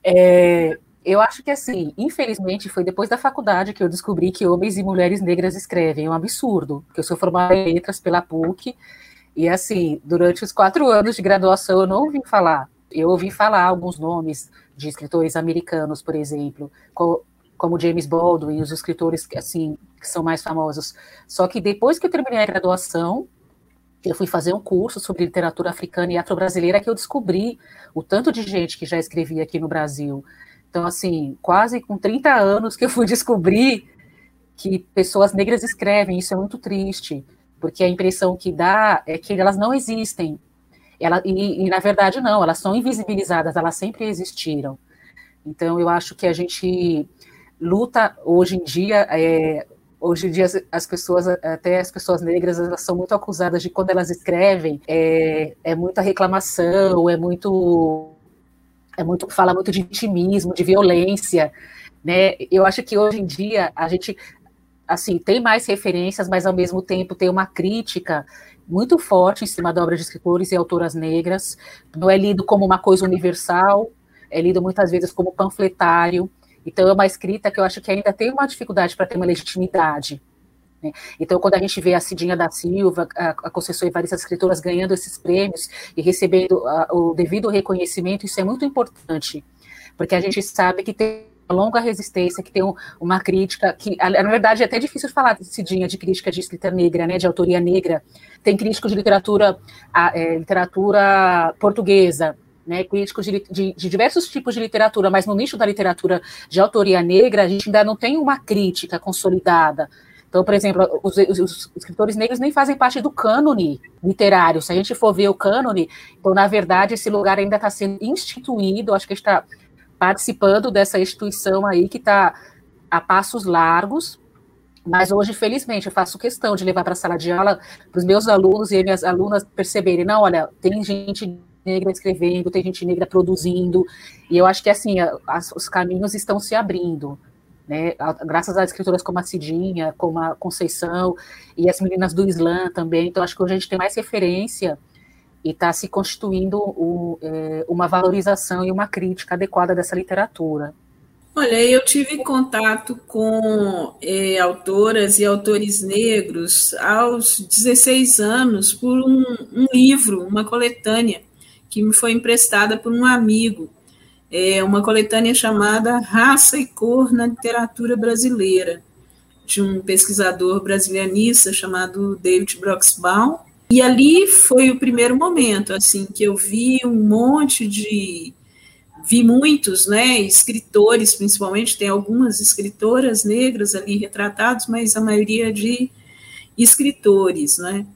é, 0.04 0.78
eu 1.04 1.20
acho 1.20 1.42
que, 1.42 1.50
assim, 1.50 1.94
infelizmente, 1.96 2.68
foi 2.68 2.84
depois 2.84 3.08
da 3.08 3.16
faculdade 3.16 3.72
que 3.72 3.82
eu 3.82 3.88
descobri 3.88 4.30
que 4.30 4.46
homens 4.46 4.76
e 4.76 4.82
mulheres 4.82 5.22
negras 5.22 5.56
escrevem. 5.56 6.06
É 6.06 6.10
um 6.10 6.12
absurdo, 6.12 6.84
porque 6.86 7.00
eu 7.00 7.04
sou 7.04 7.16
formada 7.16 7.54
em 7.54 7.74
letras 7.74 7.98
pela 7.98 8.20
PUC, 8.20 8.76
e, 9.34 9.48
assim, 9.48 10.00
durante 10.04 10.44
os 10.44 10.52
quatro 10.52 10.88
anos 10.88 11.16
de 11.16 11.22
graduação 11.22 11.80
eu 11.80 11.86
não 11.86 12.02
ouvi 12.02 12.20
falar. 12.26 12.68
Eu 12.90 13.08
ouvi 13.08 13.30
falar 13.30 13.64
alguns 13.64 13.98
nomes 13.98 14.50
de 14.76 14.88
escritores 14.88 15.34
americanos, 15.34 16.02
por 16.02 16.14
exemplo, 16.14 16.70
como 17.56 17.80
James 17.80 18.04
Baldwin, 18.04 18.60
os 18.60 18.70
escritores, 18.70 19.26
assim, 19.34 19.78
que 19.98 20.06
são 20.06 20.22
mais 20.22 20.42
famosos. 20.42 20.94
Só 21.26 21.48
que 21.48 21.60
depois 21.60 21.98
que 21.98 22.06
eu 22.06 22.10
terminei 22.10 22.40
a 22.40 22.46
graduação, 22.46 23.26
eu 24.04 24.14
fui 24.14 24.26
fazer 24.26 24.52
um 24.52 24.60
curso 24.60 24.98
sobre 24.98 25.24
literatura 25.24 25.70
africana 25.70 26.12
e 26.12 26.18
afro-brasileira 26.18 26.80
que 26.80 26.88
eu 26.88 26.94
descobri 26.94 27.58
o 27.94 28.02
tanto 28.02 28.32
de 28.32 28.42
gente 28.42 28.78
que 28.78 28.86
já 28.86 28.98
escrevia 28.98 29.42
aqui 29.42 29.58
no 29.60 29.68
Brasil. 29.68 30.24
Então, 30.68 30.86
assim, 30.86 31.36
quase 31.40 31.80
com 31.80 31.96
30 31.96 32.34
anos 32.34 32.76
que 32.76 32.84
eu 32.84 32.90
fui 32.90 33.06
descobrir 33.06 33.88
que 34.56 34.78
pessoas 34.78 35.32
negras 35.32 35.62
escrevem, 35.62 36.18
isso 36.18 36.34
é 36.34 36.36
muito 36.36 36.58
triste, 36.58 37.24
porque 37.60 37.84
a 37.84 37.88
impressão 37.88 38.36
que 38.36 38.52
dá 38.52 39.02
é 39.06 39.18
que 39.18 39.32
elas 39.32 39.56
não 39.56 39.72
existem. 39.72 40.38
Ela, 40.98 41.20
e, 41.24 41.66
e, 41.66 41.68
na 41.68 41.78
verdade, 41.78 42.20
não, 42.20 42.42
elas 42.42 42.58
são 42.58 42.76
invisibilizadas, 42.76 43.56
elas 43.56 43.74
sempre 43.74 44.04
existiram. 44.06 44.78
Então, 45.44 45.80
eu 45.80 45.88
acho 45.88 46.14
que 46.14 46.26
a 46.26 46.32
gente 46.32 47.08
luta 47.60 48.16
hoje 48.24 48.56
em 48.56 48.64
dia. 48.64 49.06
É, 49.10 49.66
hoje 50.02 50.26
em 50.26 50.30
dia, 50.30 50.46
as 50.70 50.86
pessoas, 50.86 51.28
até 51.28 51.78
as 51.78 51.90
pessoas 51.90 52.20
negras, 52.20 52.58
elas 52.58 52.82
são 52.82 52.96
muito 52.96 53.14
acusadas 53.14 53.62
de 53.62 53.70
quando 53.70 53.90
elas 53.90 54.10
escrevem, 54.10 54.80
é, 54.88 55.54
é 55.62 55.74
muita 55.76 56.02
reclamação, 56.02 57.08
é 57.08 57.16
muito 57.16 58.10
é 58.98 59.04
muito 59.04 59.26
fala 59.30 59.54
muito 59.54 59.70
de 59.70 59.82
vitimismo, 59.82 60.52
de 60.52 60.64
violência, 60.64 61.52
né? 62.04 62.34
Eu 62.50 62.66
acho 62.66 62.82
que 62.82 62.98
hoje 62.98 63.20
em 63.20 63.24
dia 63.24 63.72
a 63.74 63.88
gente 63.88 64.16
assim 64.86 65.18
tem 65.18 65.40
mais 65.40 65.64
referências, 65.66 66.28
mas 66.28 66.44
ao 66.44 66.52
mesmo 66.52 66.82
tempo 66.82 67.14
tem 67.14 67.30
uma 67.30 67.46
crítica 67.46 68.26
muito 68.68 68.98
forte 68.98 69.44
em 69.44 69.46
cima 69.46 69.72
da 69.72 69.82
obra 69.82 69.96
de 69.96 70.02
escritores 70.02 70.52
e 70.52 70.56
autoras 70.56 70.94
negras. 70.94 71.56
Não 71.96 72.10
é 72.10 72.18
lido 72.18 72.44
como 72.44 72.66
uma 72.66 72.78
coisa 72.78 73.04
universal, 73.04 73.90
é 74.30 74.40
lido 74.40 74.60
muitas 74.60 74.90
vezes 74.90 75.12
como 75.12 75.32
panfletário. 75.32 76.28
Então 76.64 76.88
é 76.88 76.92
uma 76.92 77.06
escrita 77.06 77.50
que 77.50 77.58
eu 77.60 77.64
acho 77.64 77.80
que 77.80 77.90
ainda 77.90 78.12
tem 78.12 78.30
uma 78.30 78.46
dificuldade 78.46 78.96
para 78.96 79.06
ter 79.06 79.16
uma 79.16 79.26
legitimidade. 79.26 80.20
Né? 80.82 80.92
Então, 81.18 81.38
quando 81.38 81.54
a 81.54 81.58
gente 81.58 81.80
vê 81.80 81.94
a 81.94 82.00
Cidinha 82.00 82.36
da 82.36 82.50
Silva, 82.50 83.08
a, 83.16 83.30
a 83.30 83.50
Conceição 83.50 83.86
Evarista, 83.86 84.16
as 84.16 84.22
escritoras 84.22 84.60
ganhando 84.60 84.92
esses 84.92 85.16
prêmios 85.16 85.68
e 85.96 86.02
recebendo 86.02 86.66
a, 86.66 86.88
o 86.92 87.14
devido 87.14 87.48
reconhecimento, 87.48 88.26
isso 88.26 88.40
é 88.40 88.44
muito 88.44 88.64
importante, 88.64 89.44
porque 89.96 90.14
a 90.14 90.20
gente 90.20 90.42
sabe 90.42 90.82
que 90.82 90.92
tem 90.92 91.26
uma 91.48 91.62
longa 91.62 91.80
resistência, 91.80 92.42
que 92.42 92.50
tem 92.50 92.62
um, 92.62 92.74
uma 93.00 93.20
crítica, 93.20 93.72
que 93.72 93.96
na 93.96 94.22
verdade 94.30 94.62
é 94.62 94.66
até 94.66 94.78
difícil 94.78 95.08
falar 95.08 95.34
de 95.34 95.44
Cidinha, 95.44 95.86
de 95.86 95.98
crítica 95.98 96.30
de 96.30 96.40
escrita 96.40 96.70
negra, 96.70 97.06
né, 97.06 97.18
de 97.18 97.26
autoria 97.26 97.60
negra, 97.60 98.02
tem 98.42 98.56
críticos 98.56 98.90
de 98.90 98.96
literatura, 98.96 99.58
a, 99.92 100.18
é, 100.18 100.38
literatura 100.38 101.54
portuguesa, 101.60 102.36
né, 102.66 102.84
críticos 102.84 103.24
de, 103.24 103.44
de, 103.50 103.74
de, 103.74 103.88
diversos 103.88 104.28
tipos 104.28 104.54
de 104.54 104.60
literatura, 104.60 105.10
mas 105.10 105.26
no 105.26 105.34
nicho 105.34 105.56
da 105.56 105.66
literatura 105.66 106.22
de 106.48 106.60
autoria 106.60 107.02
negra, 107.02 107.42
a 107.42 107.48
gente 107.48 107.68
ainda 107.68 107.84
não 107.84 107.96
tem 107.96 108.16
uma 108.16 108.38
crítica 108.38 108.98
consolidada. 108.98 109.88
Então, 110.28 110.42
por 110.42 110.54
exemplo, 110.54 111.00
os, 111.02 111.16
os, 111.18 111.38
os, 111.38 111.70
escritores 111.76 112.16
negros 112.16 112.40
nem 112.40 112.50
fazem 112.50 112.74
parte 112.74 113.02
do 113.02 113.10
cânone 113.10 113.78
literário. 114.02 114.62
Se 114.62 114.72
a 114.72 114.74
gente 114.74 114.94
for 114.94 115.12
ver 115.12 115.28
o 115.28 115.34
cânone, 115.34 115.90
então, 116.18 116.32
na 116.32 116.46
verdade, 116.46 116.94
esse 116.94 117.10
lugar 117.10 117.38
ainda 117.38 117.56
está 117.56 117.68
sendo 117.68 117.98
instituído, 118.00 118.94
acho 118.94 119.06
que 119.06 119.12
está 119.12 119.44
participando 119.98 120.70
dessa 120.70 120.98
instituição 120.98 121.66
aí 121.66 121.86
que 121.86 121.98
está 121.98 122.34
a 122.90 123.00
passos 123.00 123.44
largos, 123.44 124.18
mas 124.84 125.12
hoje, 125.12 125.32
felizmente, 125.32 125.86
eu 125.86 125.92
faço 125.92 126.18
questão 126.18 126.56
de 126.56 126.64
levar 126.64 126.82
para 126.82 126.94
a 126.94 126.96
sala 126.96 127.16
de 127.16 127.30
aula 127.30 127.60
para 127.90 127.98
os 127.98 128.04
meus 128.04 128.26
alunos 128.26 128.72
e 128.72 128.82
minhas 128.82 129.04
alunas 129.04 129.44
perceberem, 129.44 130.04
não, 130.04 130.22
olha, 130.22 130.48
tem 130.60 130.82
gente 130.82 131.38
negra 131.64 131.90
escrevendo, 131.90 132.50
tem 132.50 132.62
gente 132.62 132.84
negra 132.84 133.06
produzindo, 133.06 133.84
e 134.30 134.36
eu 134.36 134.46
acho 134.46 134.62
que 134.62 134.70
assim, 134.70 134.96
as, 135.26 135.52
os 135.52 135.68
caminhos 135.68 136.14
estão 136.14 136.40
se 136.40 136.54
abrindo 136.54 137.18
né? 137.66 137.94
Graças 138.24 138.56
a 138.56 138.64
escritoras 138.64 139.02
como 139.02 139.18
a 139.18 139.22
Cidinha, 139.22 139.94
como 139.96 140.18
a 140.18 140.34
Conceição 140.34 141.16
e 141.56 141.70
as 141.70 141.80
meninas 141.80 142.12
do 142.12 142.28
Islã 142.28 142.70
também. 142.70 143.08
Então, 143.08 143.22
acho 143.22 143.36
que 143.36 143.42
hoje 143.42 143.54
a 143.54 143.56
gente 143.56 143.68
tem 143.68 143.78
mais 143.78 143.94
referência 143.94 144.78
e 145.44 145.50
está 145.50 145.72
se 145.72 145.88
constituindo 145.88 146.58
o, 146.58 147.18
é, 147.22 147.64
uma 147.68 147.88
valorização 147.88 148.64
e 148.64 148.70
uma 148.70 148.86
crítica 148.86 149.34
adequada 149.34 149.74
dessa 149.74 149.96
literatura. 149.96 150.74
Olha, 151.34 151.64
eu 151.64 151.82
tive 151.82 152.18
contato 152.18 152.94
com 153.06 153.94
é, 154.02 154.38
autoras 154.38 155.18
e 155.18 155.24
autores 155.24 155.82
negros 155.82 156.74
aos 156.74 157.40
16 157.40 158.20
anos 158.20 158.74
por 158.74 158.98
um, 158.98 159.24
um 159.50 159.66
livro, 159.72 160.26
uma 160.26 160.44
coletânea, 160.44 161.22
que 161.72 161.82
me 161.82 161.94
foi 161.94 162.12
emprestada 162.12 162.76
por 162.76 162.92
um 162.92 163.02
amigo 163.02 163.70
é 164.30 164.62
uma 164.62 164.82
coletânea 164.82 165.32
chamada 165.34 165.98
Raça 166.00 166.58
e 166.58 166.66
Cor 166.66 167.10
na 167.10 167.26
Literatura 167.26 167.96
Brasileira, 167.96 168.82
de 169.46 169.62
um 169.62 169.80
pesquisador 169.80 170.62
brasilianista 170.62 171.50
chamado 171.50 172.16
David 172.16 172.58
Broxbaum. 172.58 173.38
E 173.70 173.80
ali 173.80 174.26
foi 174.26 174.70
o 174.70 174.78
primeiro 174.78 175.16
momento, 175.16 175.72
assim, 175.72 176.04
que 176.06 176.22
eu 176.22 176.36
vi 176.36 176.78
um 176.84 176.94
monte 176.94 177.66
de 177.66 178.34
vi 179.06 179.24
muitos, 179.24 179.86
né, 179.86 180.20
escritores, 180.20 181.14
principalmente, 181.14 181.78
tem 181.78 181.88
algumas 181.88 182.40
escritoras 182.40 183.24
negras 183.24 183.74
ali 183.74 183.96
retratados, 183.96 184.66
mas 184.66 184.94
a 184.94 185.00
maioria 185.00 185.50
de 185.50 185.90
escritores, 186.56 187.56
né? 187.58 187.86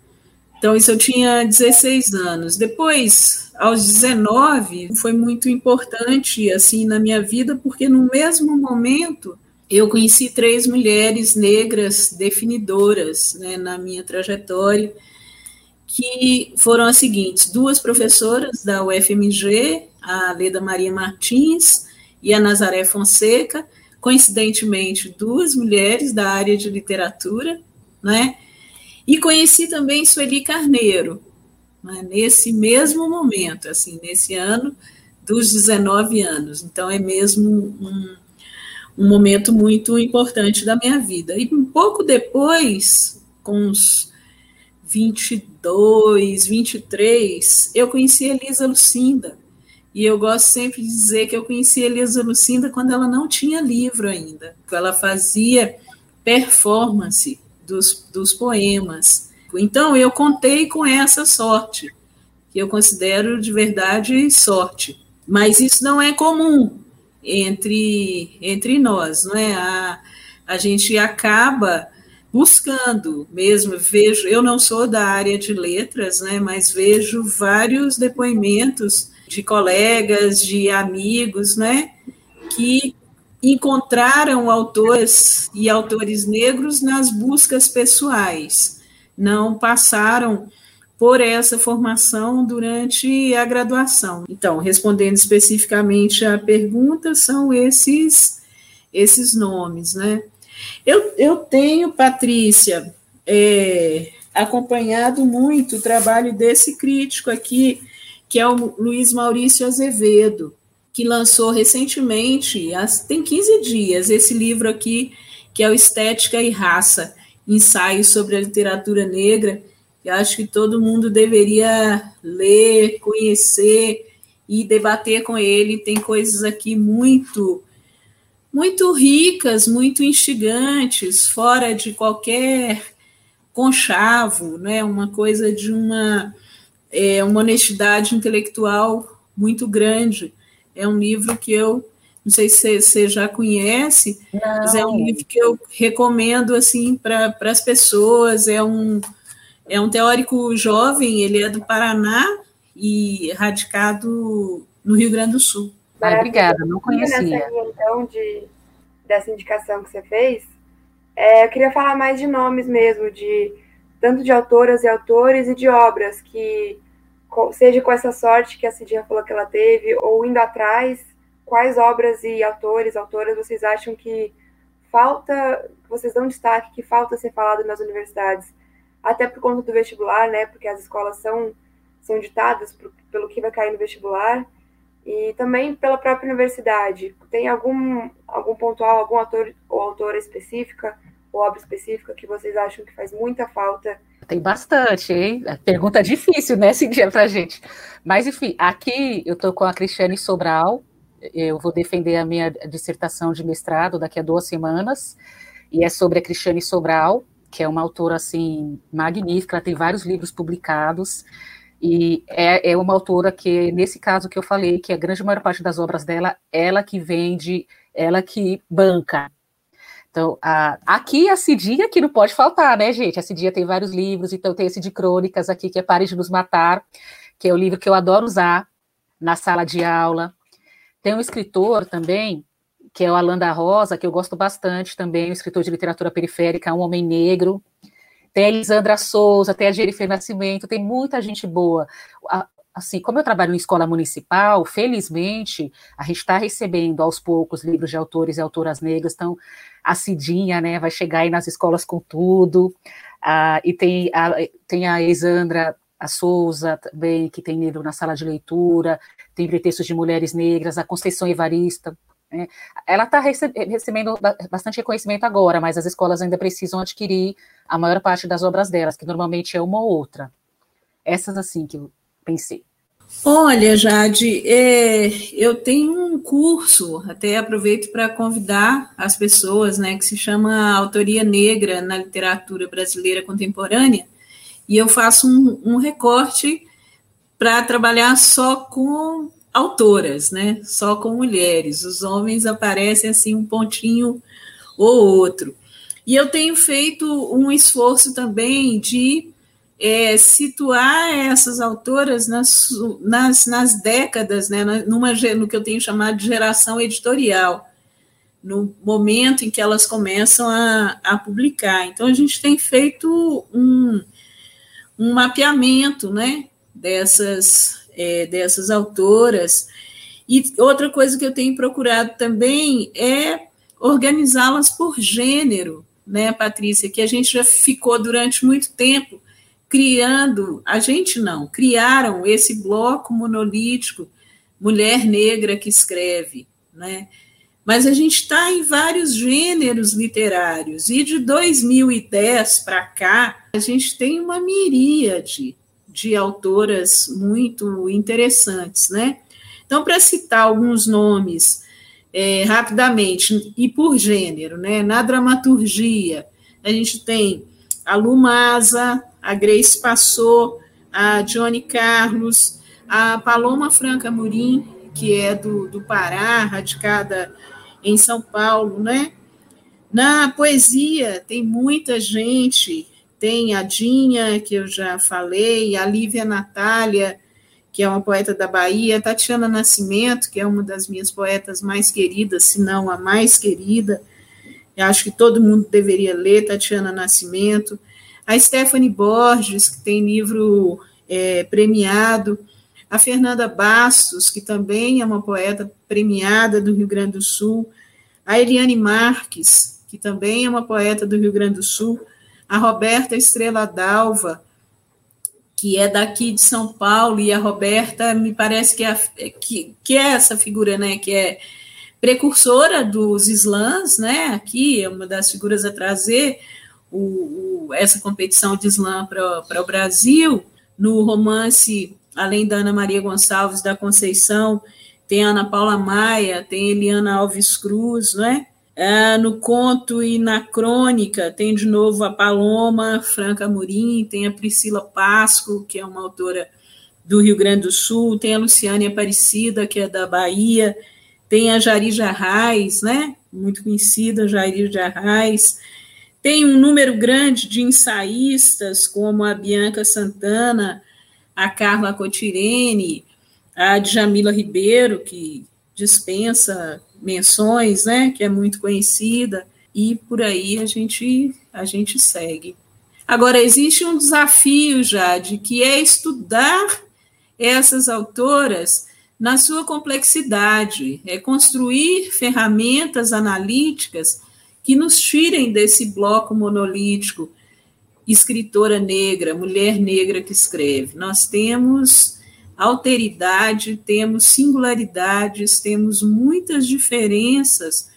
Então, 0.59 0.75
isso 0.75 0.90
eu 0.90 0.99
tinha 0.99 1.45
16 1.45 2.14
anos. 2.14 2.56
Depois, 2.56 3.46
aos 3.59 3.87
19, 3.87 4.95
foi 4.97 5.13
muito 5.13 5.49
importante, 5.49 6.51
assim, 6.51 6.87
na 6.87 6.99
minha 6.99 7.21
vida, 7.23 7.57
porque 7.57 7.89
no 7.89 8.09
mesmo 8.13 8.57
momento 8.57 9.39
eu 9.69 9.89
conheci 9.89 10.31
três 10.31 10.67
mulheres 10.67 11.35
negras 11.35 12.13
definidoras, 12.13 13.35
né, 13.35 13.57
na 13.57 13.77
minha 13.77 14.05
trajetória, 14.05 14.93
que 15.87 16.53
foram 16.57 16.85
as 16.85 16.97
seguintes: 16.97 17.51
duas 17.51 17.79
professoras 17.79 18.63
da 18.65 18.85
UFMG, 18.85 19.85
a 20.03 20.33
Leda 20.33 20.61
Maria 20.61 20.93
Martins 20.93 21.87
e 22.23 22.33
a 22.33 22.41
Nazaré 22.41 22.85
Fonseca, 22.85 23.67
coincidentemente, 24.01 25.15
duas 25.19 25.55
mulheres 25.55 26.13
da 26.13 26.29
área 26.29 26.57
de 26.57 26.71
literatura, 26.71 27.61
né? 28.03 28.37
E 29.07 29.19
conheci 29.19 29.69
também 29.69 30.05
Sueli 30.05 30.43
Carneiro, 30.43 31.23
né, 31.87 32.02
nesse 32.02 32.52
mesmo 32.52 33.09
momento, 33.09 33.69
assim, 33.69 33.99
nesse 34.02 34.35
ano 34.35 34.76
dos 35.25 35.52
19 35.52 36.21
anos. 36.23 36.62
Então, 36.62 36.90
é 36.90 36.99
mesmo 36.99 37.49
um, 37.81 38.16
um 38.99 39.09
momento 39.09 39.52
muito 39.52 39.99
importante 39.99 40.64
da 40.64 40.76
minha 40.76 40.99
vida. 40.99 41.38
E 41.38 41.49
um 41.52 41.64
pouco 41.64 42.02
depois, 42.02 43.23
com 43.43 43.69
uns 43.69 44.12
22, 44.87 46.47
23, 46.47 47.71
eu 47.75 47.88
conheci 47.88 48.25
Elisa 48.25 48.66
Lucinda. 48.66 49.38
E 49.95 50.05
eu 50.05 50.19
gosto 50.19 50.47
sempre 50.47 50.83
de 50.83 50.88
dizer 50.88 51.26
que 51.26 51.37
eu 51.37 51.45
conheci 51.45 51.81
Elisa 51.81 52.23
Lucinda 52.23 52.69
quando 52.69 52.93
ela 52.93 53.09
não 53.09 53.26
tinha 53.26 53.61
livro 53.61 54.09
ainda. 54.09 54.55
Ela 54.71 54.93
fazia 54.93 55.76
performance 56.23 57.38
dos, 57.66 58.07
dos 58.12 58.35
poemas. 58.35 59.31
Então, 59.59 59.97
eu 59.97 60.11
contei 60.11 60.67
com 60.67 60.85
essa 60.85 61.25
sorte, 61.25 61.95
que 62.53 62.59
eu 62.59 62.69
considero 62.69 63.41
de 63.41 63.53
verdade 63.53 64.31
sorte. 64.31 64.99
Mas 65.27 65.61
isso 65.61 65.83
não 65.83 66.01
é 66.01 66.13
comum 66.13 66.79
entre, 67.23 68.39
entre 68.41 68.79
nós, 68.79 69.25
não 69.25 69.37
é? 69.37 69.55
A, 69.55 70.01
a 70.47 70.57
gente 70.57 70.97
acaba 70.97 71.89
buscando 72.33 73.27
mesmo, 73.33 73.79
vejo, 73.79 74.29
eu 74.29 74.43
não 74.43 74.59
sou 74.59 74.87
da 74.87 75.07
área 75.07 75.39
de 75.39 75.55
letras, 75.55 76.21
né, 76.21 76.39
mas 76.39 76.71
vejo 76.71 77.23
vários 77.23 77.97
depoimentos 77.97 79.11
de 79.27 79.43
colegas, 79.43 80.45
de 80.45 80.69
amigos, 80.69 81.57
né, 81.57 81.93
que 82.55 82.95
encontraram 83.43 84.51
autores 84.51 85.51
e 85.55 85.71
autores 85.71 86.27
negros 86.27 86.83
nas 86.83 87.11
buscas 87.11 87.69
pessoais, 87.69 88.75
não 89.16 89.54
passaram 89.54 90.49
por 90.99 91.20
essa 91.20 91.58
formação 91.58 92.44
durante 92.44 93.35
a 93.35 93.44
graduação. 93.44 94.25
Então, 94.28 94.58
respondendo 94.58 95.14
especificamente 95.14 96.25
à 96.25 96.38
pergunta, 96.38 97.14
são 97.14 97.52
esses 97.52 98.37
esses 98.92 99.35
nomes, 99.35 99.94
né? 99.94 100.23
Eu, 100.87 101.12
eu 101.18 101.37
tenho, 101.37 101.92
Patrícia, 101.92 102.94
é, 103.26 104.11
acompanhado 104.32 105.25
muito 105.26 105.76
o 105.76 105.82
trabalho 105.82 106.32
desse 106.32 106.76
crítico 106.76 107.30
aqui, 107.30 107.82
que 108.26 108.38
é 108.38 108.49
o 108.49 108.75
Luiz 108.78 109.12
Maurício 109.12 109.66
Azevedo, 109.66 110.54
que 110.94 111.04
lançou 111.04 111.50
recentemente, 111.50 112.70
tem 113.06 113.23
15 113.23 113.61
dias, 113.61 114.08
esse 114.08 114.32
livro 114.32 114.68
aqui, 114.68 115.12
que 115.52 115.62
é 115.62 115.68
o 115.68 115.75
Estética 115.75 116.40
e 116.40 116.49
Raça, 116.49 117.14
ensaios 117.47 118.09
sobre 118.09 118.37
a 118.37 118.41
literatura 118.41 119.07
negra, 119.07 119.62
que 120.03 120.09
acho 120.09 120.37
que 120.37 120.47
todo 120.47 120.81
mundo 120.81 121.11
deveria 121.11 122.12
ler, 122.23 122.99
conhecer 123.00 124.07
e 124.49 124.65
debater 124.65 125.23
com 125.23 125.37
ele. 125.37 125.79
Tem 125.79 125.97
coisas 125.97 126.43
aqui 126.43 126.75
muito 126.76 127.62
muito 128.53 128.91
ricas, 128.93 129.67
muito 129.69 130.03
instigantes, 130.03 131.29
fora 131.29 131.75
de 131.75 131.93
qualquer 131.93 132.83
conchavo, 133.53 134.57
né? 134.57 134.83
Uma 134.83 135.09
coisa 135.09 135.53
de 135.53 135.71
uma 135.71 136.35
é, 136.91 137.23
uma 137.23 137.41
honestidade 137.41 138.15
intelectual 138.15 139.21
muito 139.37 139.69
grande. 139.69 140.33
É 140.75 140.88
um 140.88 140.99
livro 140.99 141.37
que 141.37 141.53
eu 141.53 141.87
não 142.26 142.33
sei 142.33 142.49
se 142.49 142.80
você 142.80 143.09
já 143.09 143.28
conhece, 143.28 144.18
não. 144.35 144.56
mas 144.59 144.75
é 144.75 144.85
um 144.85 144.97
livro 144.97 145.25
que 145.25 145.38
eu 145.38 145.56
recomendo 145.71 146.56
assim 146.56 146.97
para 146.97 147.33
as 147.42 147.61
pessoas. 147.61 148.49
É 148.49 148.61
um 148.61 149.00
é 149.68 149.80
um 149.80 149.88
teórico 149.88 150.56
jovem, 150.56 151.23
ele 151.23 151.45
é 151.45 151.49
do 151.49 151.64
Paraná 151.64 152.25
e 152.75 153.33
radicado 153.35 154.66
no 154.85 154.97
Rio 154.97 155.09
Grande 155.09 155.33
do 155.33 155.40
Sul. 155.40 155.73
Obrigada, 156.02 156.64
não 156.64 156.80
conhecia. 156.80 157.23
Nessa 157.23 157.23
linha, 157.23 157.47
então, 157.68 158.04
de, 158.06 158.42
dessa 159.06 159.30
indicação 159.30 159.85
que 159.85 159.90
você 159.90 160.02
fez, 160.02 160.45
é, 161.14 161.45
eu 161.45 161.49
queria 161.49 161.71
falar 161.71 161.97
mais 161.97 162.18
de 162.18 162.26
nomes 162.26 162.66
mesmo, 162.66 163.09
de 163.09 163.52
tanto 164.00 164.25
de 164.25 164.33
autoras 164.33 164.83
e 164.83 164.88
autores 164.88 165.47
e 165.47 165.54
de 165.54 165.68
obras 165.68 166.21
que, 166.21 166.76
seja 167.52 167.80
com 167.80 167.92
essa 167.92 168.11
sorte 168.11 168.59
que 168.59 168.66
a 168.66 168.73
Cidinha 168.73 169.04
falou 169.04 169.23
que 169.23 169.33
ela 169.33 169.47
teve, 169.47 169.97
ou 170.00 170.26
indo 170.26 170.38
atrás, 170.38 171.00
quais 171.47 171.79
obras 171.79 172.23
e 172.25 172.43
autores, 172.43 172.97
autoras 172.97 173.37
vocês 173.37 173.65
acham 173.65 173.95
que 173.95 174.35
falta, 174.91 175.71
vocês 175.88 176.12
dão 176.12 176.26
destaque, 176.26 176.75
que 176.75 176.83
falta 176.83 177.17
ser 177.17 177.33
falado 177.33 177.65
nas 177.65 177.81
universidades? 177.81 178.53
Até 179.03 179.29
por 179.29 179.41
conta 179.41 179.62
do 179.62 179.73
vestibular, 179.73 180.29
né? 180.29 180.47
Porque 180.47 180.67
as 180.67 180.81
escolas 180.81 181.19
são, 181.19 181.55
são 182.03 182.19
ditadas 182.19 182.73
por, 182.73 182.93
pelo 183.11 183.29
que 183.29 183.41
vai 183.41 183.53
cair 183.53 183.73
no 183.73 183.79
vestibular 183.79 184.45
e 185.07 185.33
também 185.35 185.75
pela 185.76 185.97
própria 185.97 186.29
universidade. 186.29 187.15
Tem 187.31 187.47
algum, 187.47 188.11
algum 188.26 188.57
pontual, 188.57 188.99
algum 188.99 189.17
autor 189.17 189.55
ou 189.69 189.81
autora 189.81 190.19
específica 190.19 190.99
ou 191.33 191.41
obra 191.41 191.61
específica 191.61 192.15
que 192.15 192.26
vocês 192.26 192.57
acham 192.57 192.85
que 192.85 192.95
faz 192.95 193.12
muita 193.12 193.47
falta? 193.47 194.00
Tem 194.26 194.41
bastante, 194.41 195.12
hein? 195.12 195.45
Pergunta 195.65 196.03
difícil, 196.03 196.57
né, 196.57 196.73
Cintia, 196.73 197.09
pra 197.09 197.29
gente. 197.29 197.62
Mas, 198.05 198.26
enfim, 198.26 198.57
aqui 198.59 199.23
eu 199.25 199.35
estou 199.35 199.53
com 199.53 199.62
a 199.62 199.73
Cristiane 199.73 200.19
Sobral, 200.19 200.83
eu 201.35 201.59
vou 201.59 201.73
defender 201.73 202.16
a 202.16 202.25
minha 202.25 202.50
dissertação 202.50 203.33
de 203.33 203.45
mestrado 203.45 203.99
daqui 203.99 204.18
a 204.18 204.23
duas 204.23 204.47
semanas, 204.47 205.16
e 205.71 205.85
é 205.85 205.88
sobre 205.88 206.18
a 206.18 206.23
Cristiane 206.23 206.62
Sobral, 206.62 207.25
que 207.50 207.62
é 207.62 207.68
uma 207.68 207.80
autora, 207.80 208.16
assim, 208.16 208.80
magnífica, 208.92 209.56
ela 209.56 209.64
tem 209.64 209.75
vários 209.75 210.04
livros 210.04 210.30
publicados, 210.30 211.25
e 211.80 212.25
é, 212.28 212.73
é 212.73 212.76
uma 212.76 212.95
autora 212.95 213.30
que, 213.30 213.71
nesse 213.73 213.99
caso 213.99 214.28
que 214.28 214.38
eu 214.38 214.42
falei, 214.42 214.78
que 214.78 214.92
a 214.92 214.97
grande 214.97 215.23
maior 215.23 215.40
parte 215.42 215.62
das 215.62 215.78
obras 215.78 216.04
dela, 216.04 216.37
ela 216.52 216.83
que 216.83 216.98
vende, 216.98 217.66
ela 217.94 218.22
que 218.22 218.62
banca. 218.68 219.31
Então, 220.11 220.38
a, 220.40 220.79
aqui 220.87 221.29
a 221.29 221.37
Cidinha 221.37 221.90
que 221.90 222.01
não 222.01 222.09
pode 222.09 222.35
faltar, 222.35 222.79
né, 222.79 222.90
gente? 222.92 223.18
A 223.18 223.22
Cidinha 223.22 223.53
tem 223.53 223.66
vários 223.66 223.90
livros, 223.92 224.33
então 224.33 224.55
tem 224.55 224.66
esse 224.66 224.81
de 224.81 224.90
crônicas 224.90 225.51
aqui, 225.51 225.68
que 225.68 225.79
é 225.79 225.83
Pare 225.83 226.07
de 226.07 226.16
Nos 226.16 226.31
Matar, 226.31 226.83
que 227.38 227.48
é 227.48 227.53
o 227.53 227.57
livro 227.57 227.79
que 227.79 227.88
eu 227.88 227.92
adoro 227.92 228.24
usar 228.24 228.66
na 229.20 229.37
sala 229.37 229.64
de 229.64 229.85
aula. 229.85 230.35
Tem 231.07 231.14
um 231.14 231.21
escritor 231.21 231.87
também, 231.87 232.45
que 232.92 233.05
é 233.05 233.12
o 233.12 233.14
Alan 233.14 233.38
da 233.38 233.53
Rosa, 233.53 233.97
que 233.97 234.05
eu 234.05 234.11
gosto 234.11 234.35
bastante 234.35 234.97
também, 234.97 235.31
um 235.31 235.33
escritor 235.33 235.62
de 235.62 235.71
literatura 235.71 236.11
periférica, 236.11 236.75
um 236.75 236.81
homem 236.81 237.01
negro, 237.01 237.62
tem 238.33 238.47
a 238.47 238.49
Elisandra 238.49 238.97
Souza, 238.97 239.55
tem 239.55 239.69
a 239.69 239.71
Jennifer 239.71 240.09
Nascimento, 240.09 240.66
tem 240.66 240.83
muita 240.83 241.23
gente 241.23 241.47
boa. 241.47 241.87
Assim, 242.75 242.99
como 242.99 243.21
eu 243.21 243.23
trabalho 243.23 243.55
em 243.55 243.57
escola 243.57 243.87
municipal, 243.87 244.64
felizmente, 244.64 245.73
a 245.97 246.03
gente 246.03 246.16
está 246.16 246.38
recebendo 246.38 247.01
aos 247.01 247.21
poucos 247.21 247.62
livros 247.62 247.90
de 247.90 247.97
autores 247.97 248.37
e 248.38 248.40
autoras 248.40 248.81
negras, 248.81 249.14
então 249.14 249.37
a 249.85 249.95
Cidinha, 249.95 250.61
né, 250.61 250.81
vai 250.81 250.90
chegar 250.90 251.21
aí 251.21 251.31
nas 251.31 251.47
escolas 251.47 251.85
com 251.85 252.01
tudo, 252.01 252.75
ah, 253.23 253.61
e 253.62 253.73
tem 253.73 254.11
a, 254.12 254.35
tem 254.66 254.88
a 254.88 255.01
Elisandra 255.01 255.77
a 255.99 256.09
Souza 256.09 256.77
também, 256.77 257.29
que 257.29 257.40
tem 257.40 257.59
livro 257.59 257.83
na 257.83 257.92
sala 257.92 258.14
de 258.14 258.25
leitura, 258.25 259.01
tem 259.37 259.46
pretextos 259.46 259.87
de 259.87 259.94
mulheres 259.94 260.33
negras, 260.33 260.79
a 260.79 260.83
Conceição 260.83 261.29
Evarista, 261.29 261.96
né? 262.31 262.49
Ela 262.87 263.05
está 263.05 263.20
recebendo 263.20 264.18
bastante 264.51 264.79
reconhecimento 264.79 265.25
agora, 265.25 265.61
mas 265.61 265.79
as 265.79 265.87
escolas 265.87 266.20
ainda 266.20 266.37
precisam 266.37 266.81
adquirir 266.81 267.37
a 267.68 267.79
maior 267.79 268.01
parte 268.01 268.27
das 268.27 268.42
obras 268.42 268.68
delas, 268.68 268.96
que 268.96 269.07
normalmente 269.07 269.57
é 269.57 269.62
uma 269.62 269.81
ou 269.81 269.88
outra. 269.88 270.33
Essas, 271.05 271.37
assim, 271.37 271.66
que 271.66 271.77
eu 271.77 271.90
pensei. 272.25 272.64
Olha, 273.25 273.77
Jade, 273.77 274.42
é, 274.49 275.07
eu 275.33 275.55
tenho 275.55 275.92
um 275.92 276.18
curso, 276.18 277.05
até 277.09 277.37
aproveito 277.37 277.92
para 277.92 278.09
convidar 278.09 278.92
as 278.99 279.16
pessoas, 279.16 279.79
né, 279.79 279.96
que 279.96 280.05
se 280.05 280.16
chama 280.16 280.77
Autoria 280.77 281.22
Negra 281.22 281.81
na 281.81 281.99
Literatura 281.99 282.68
Brasileira 282.68 283.22
Contemporânea, 283.22 284.07
e 284.68 284.77
eu 284.77 284.88
faço 284.88 285.29
um, 285.29 285.61
um 285.64 285.77
recorte 285.77 286.66
para 287.38 287.62
trabalhar 287.62 288.16
só 288.16 288.57
com 288.57 289.31
autoras, 289.53 290.31
né? 290.31 290.61
Só 290.64 290.96
com 290.96 291.16
mulheres. 291.16 291.85
Os 291.85 292.03
homens 292.03 292.46
aparecem 292.46 293.11
assim 293.11 293.35
um 293.35 293.44
pontinho 293.44 294.22
ou 294.77 295.18
outro. 295.18 295.55
E 296.07 296.14
eu 296.14 296.29
tenho 296.29 296.55
feito 296.55 297.07
um 297.35 297.51
esforço 297.51 298.14
também 298.14 298.79
de 298.79 299.31
é, 299.79 300.16
situar 300.16 301.12
essas 301.12 301.61
autoras 301.61 302.29
nas, 302.29 302.68
nas, 303.01 303.46
nas 303.46 303.83
décadas, 303.83 304.49
né, 304.49 304.64
numa, 304.87 305.12
no 305.12 305.49
que 305.49 305.57
eu 305.57 305.62
tenho 305.62 305.81
chamado 305.81 306.16
de 306.16 306.27
geração 306.27 306.81
editorial, 306.81 307.68
no 308.42 308.75
momento 308.83 309.44
em 309.44 309.51
que 309.51 309.61
elas 309.61 309.87
começam 309.87 310.49
a, 310.49 311.01
a 311.03 311.18
publicar. 311.18 311.87
Então, 311.87 312.07
a 312.07 312.12
gente 312.12 312.40
tem 312.40 312.57
feito 312.57 313.44
um, 313.53 314.01
um 314.99 315.12
mapeamento 315.12 316.11
né, 316.11 316.44
dessas, 316.81 317.87
é, 317.97 318.27
dessas 318.27 318.71
autoras. 318.71 319.69
E 320.29 320.43
outra 320.59 320.91
coisa 320.91 321.19
que 321.19 321.25
eu 321.25 321.33
tenho 321.33 321.57
procurado 321.57 322.12
também 322.19 322.91
é 322.95 323.47
organizá-las 323.81 324.71
por 324.71 324.99
gênero, 324.99 325.85
né, 326.07 326.33
Patrícia? 326.33 326.91
Que 326.91 327.03
a 327.03 327.07
gente 327.07 327.33
já 327.33 327.45
ficou 327.45 328.01
durante 328.03 328.45
muito 328.45 328.73
tempo 328.73 329.21
criando, 329.69 330.62
a 330.65 330.79
gente 330.79 331.19
não, 331.21 331.47
criaram 331.47 332.25
esse 332.25 332.62
bloco 332.62 333.12
monolítico, 333.12 334.09
mulher 334.61 335.05
negra 335.05 335.57
que 335.57 335.69
escreve, 335.69 336.47
né? 336.73 337.09
Mas 337.65 337.85
a 337.85 337.93
gente 337.93 338.21
está 338.21 338.53
em 338.53 338.62
vários 338.62 339.12
gêneros 339.12 339.93
literários, 339.93 340.89
e 340.89 341.03
de 341.03 341.19
2010 341.19 342.61
para 342.61 342.87
cá, 342.87 343.49
a 343.53 343.59
gente 343.59 343.99
tem 343.99 344.21
uma 344.21 344.39
miríade 344.39 345.57
de 345.96 346.14
autoras 346.14 347.09
muito 347.09 347.88
interessantes, 347.88 348.90
né? 348.90 349.16
Então, 349.64 349.82
para 349.82 349.98
citar 349.98 350.40
alguns 350.40 350.87
nomes 350.87 351.64
é, 352.12 352.44
rapidamente 352.44 353.54
e 353.56 353.66
por 353.66 353.96
gênero, 353.96 354.59
né? 354.59 354.82
Na 354.82 355.00
dramaturgia, 355.00 356.26
a 356.62 356.70
gente 356.70 357.02
tem 357.02 357.44
a 357.85 357.96
Lumasa, 357.96 359.02
a 359.22 359.35
Grace 359.35 359.80
Passou, 359.80 360.61
a 360.92 361.22
Johnny 361.22 361.62
Carlos, 361.62 362.61
a 362.87 363.16
Paloma 363.16 363.70
Franca 363.70 364.11
Murim, 364.11 364.68
que 364.94 365.18
é 365.18 365.35
do, 365.35 365.66
do 365.66 365.80
Pará, 365.80 366.44
radicada 366.44 367.35
em 367.82 367.96
São 367.96 368.20
Paulo, 368.20 368.82
né? 368.82 369.12
Na 369.90 370.28
poesia, 370.28 371.24
tem 371.26 371.42
muita 371.42 371.98
gente 371.98 372.87
tem 373.27 373.57
a 373.57 373.65
Dinha, 373.65 374.39
que 374.39 374.55
eu 374.55 374.69
já 374.69 375.01
falei, 375.01 375.75
a 375.75 375.85
Lívia 375.85 376.25
Natália, 376.25 377.19
que 377.73 377.83
é 377.83 377.89
uma 377.89 378.01
poeta 378.01 378.33
da 378.33 378.47
Bahia, 378.47 379.01
Tatiana 379.01 379.49
Nascimento, 379.49 380.31
que 380.31 380.39
é 380.39 380.47
uma 380.47 380.62
das 380.62 380.87
minhas 380.87 381.11
poetas 381.11 381.61
mais 381.61 381.91
queridas, 381.91 382.45
se 382.45 382.62
não 382.62 382.89
a 382.89 382.97
mais 382.97 383.37
querida. 383.37 384.01
Eu 384.77 384.87
acho 384.87 385.03
que 385.03 385.11
todo 385.11 385.43
mundo 385.43 385.67
deveria 385.69 386.15
ler 386.15 386.47
Tatiana 386.47 386.93
Nascimento. 386.93 387.77
A 388.25 388.39
Stephanie 388.39 388.91
Borges, 388.91 389.71
que 389.71 389.81
tem 389.81 390.07
livro 390.07 390.79
é, 391.09 391.43
premiado. 391.43 392.39
A 392.89 392.97
Fernanda 392.97 393.49
Bastos, 393.49 394.31
que 394.31 394.41
também 394.41 395.01
é 395.01 395.05
uma 395.05 395.21
poeta 395.21 395.69
premiada 395.89 396.61
do 396.61 396.73
Rio 396.73 396.87
Grande 396.87 397.15
do 397.15 397.23
Sul. 397.23 397.69
a 398.25 398.39
Eliane 398.39 398.77
Marques, 398.77 399.81
que 399.89 399.99
também 399.99 400.45
é 400.45 400.49
uma 400.49 400.65
poeta 400.65 401.05
do 401.05 401.17
Rio 401.17 401.33
Grande 401.33 401.57
do 401.57 401.62
Sul, 401.65 401.99
a 402.48 402.59
Roberta 402.59 403.16
Estrela 403.16 403.66
Dalva, 403.66 404.42
que 405.56 405.78
é 405.78 405.88
daqui 405.88 406.32
de 406.32 406.40
São 406.40 406.72
Paulo, 406.72 407.18
e 407.18 407.32
a 407.32 407.38
Roberta 407.38 408.14
me 408.14 408.35
parece 408.35 408.76
que 408.76 408.85
é, 408.85 408.94
que, 409.40 409.74
que 409.82 409.96
é 409.96 410.12
essa 410.12 410.37
figura, 410.37 410.76
né, 410.76 410.98
que 410.98 411.14
é 411.14 411.38
precursora 412.00 412.85
dos 412.85 413.26
slams, 413.26 413.98
né, 413.98 414.26
aqui 414.35 414.82
é 414.82 414.88
uma 414.88 415.06
das 415.06 415.30
figuras 415.30 415.64
a 415.64 415.72
trazer 415.72 416.40
o, 416.90 417.68
o, 417.68 417.74
essa 417.74 418.00
competição 418.00 418.56
de 418.56 418.68
slam 418.68 419.06
para 419.06 419.62
o 419.62 419.66
Brasil, 419.66 420.44
no 420.78 421.02
romance, 421.02 421.96
além 422.14 422.46
da 422.46 422.56
Ana 422.56 422.72
Maria 422.72 423.00
Gonçalves 423.00 423.62
da 423.62 423.74
Conceição, 423.74 424.61
tem 425.09 425.24
a 425.24 425.28
Ana 425.28 425.48
Paula 425.48 425.78
Maia, 425.78 426.46
tem 426.48 426.70
Eliana 426.70 427.16
Alves 427.16 427.56
Cruz, 427.56 428.14
né? 428.14 428.46
É, 428.79 429.17
no 429.17 429.39
conto 429.39 430.03
e 430.03 430.19
na 430.19 430.43
crônica 430.43 431.33
tem 431.33 431.55
de 431.55 431.65
novo 431.65 432.05
a 432.05 432.12
Paloma 432.12 433.01
Franca 433.03 433.49
Murim, 433.49 434.05
tem 434.05 434.27
a 434.27 434.31
Priscila 434.31 434.83
Pasco, 434.83 435.65
que 435.67 435.79
é 435.79 435.87
uma 435.87 436.03
autora 436.03 436.47
do 437.03 437.23
Rio 437.23 437.39
Grande 437.39 437.62
do 437.62 437.73
Sul, 437.73 438.19
tem 438.19 438.35
a 438.35 438.39
Luciane 438.39 438.87
Aparecida, 438.87 439.67
que 439.67 439.81
é 439.81 439.89
da 439.89 440.07
Bahia, 440.07 440.77
tem 441.27 441.51
a 441.53 441.59
Jari 441.59 441.91
Jarrais, 441.91 442.83
né? 442.83 443.17
Muito 443.33 443.65
conhecida, 443.65 444.29
Jari 444.29 444.71
Jarrais. 444.71 445.59
Tem 446.21 446.45
um 446.45 446.59
número 446.59 446.99
grande 446.99 447.49
de 447.49 447.62
ensaístas, 447.62 448.87
como 448.87 449.25
a 449.25 449.33
Bianca 449.33 449.87
Santana, 449.87 450.83
a 451.35 451.49
Carla 451.49 451.95
Cotirene, 451.95 453.05
a 453.55 453.79
Djamila 453.79 454.33
Ribeiro, 454.33 454.99
que 454.99 455.47
dispensa 455.75 456.83
menções, 457.00 457.85
né, 457.85 458.12
que 458.16 458.24
é 458.24 458.28
muito 458.28 458.61
conhecida, 458.61 459.46
e 459.74 459.96
por 460.09 460.22
aí 460.22 460.59
a 460.59 460.66
gente, 460.66 461.35
a 461.52 461.64
gente 461.64 461.98
segue. 461.98 462.56
Agora, 463.06 463.40
existe 463.40 463.85
um 463.85 463.96
desafio, 463.96 464.82
Jade, 464.82 465.38
que 465.38 465.62
é 465.62 465.80
estudar 465.80 466.82
essas 467.38 467.88
autoras 467.88 468.87
na 469.18 469.38
sua 469.38 469.64
complexidade, 469.64 471.00
é 471.06 471.18
construir 471.18 472.11
ferramentas 472.11 473.12
analíticas 473.12 474.20
que 474.62 474.74
nos 474.74 475.00
tirem 475.00 475.52
desse 475.52 475.87
bloco 475.87 476.35
monolítico, 476.35 477.30
escritora 478.06 478.78
negra, 478.78 479.35
mulher 479.35 479.78
negra 479.78 480.20
que 480.20 480.32
escreve. 480.32 480.96
Nós 480.96 481.26
temos 481.26 482.15
alteridade, 482.57 483.77
temos 483.77 484.27
singularidades, 484.27 485.61
temos 485.61 486.03
muitas 486.03 486.66
diferenças 486.66 487.90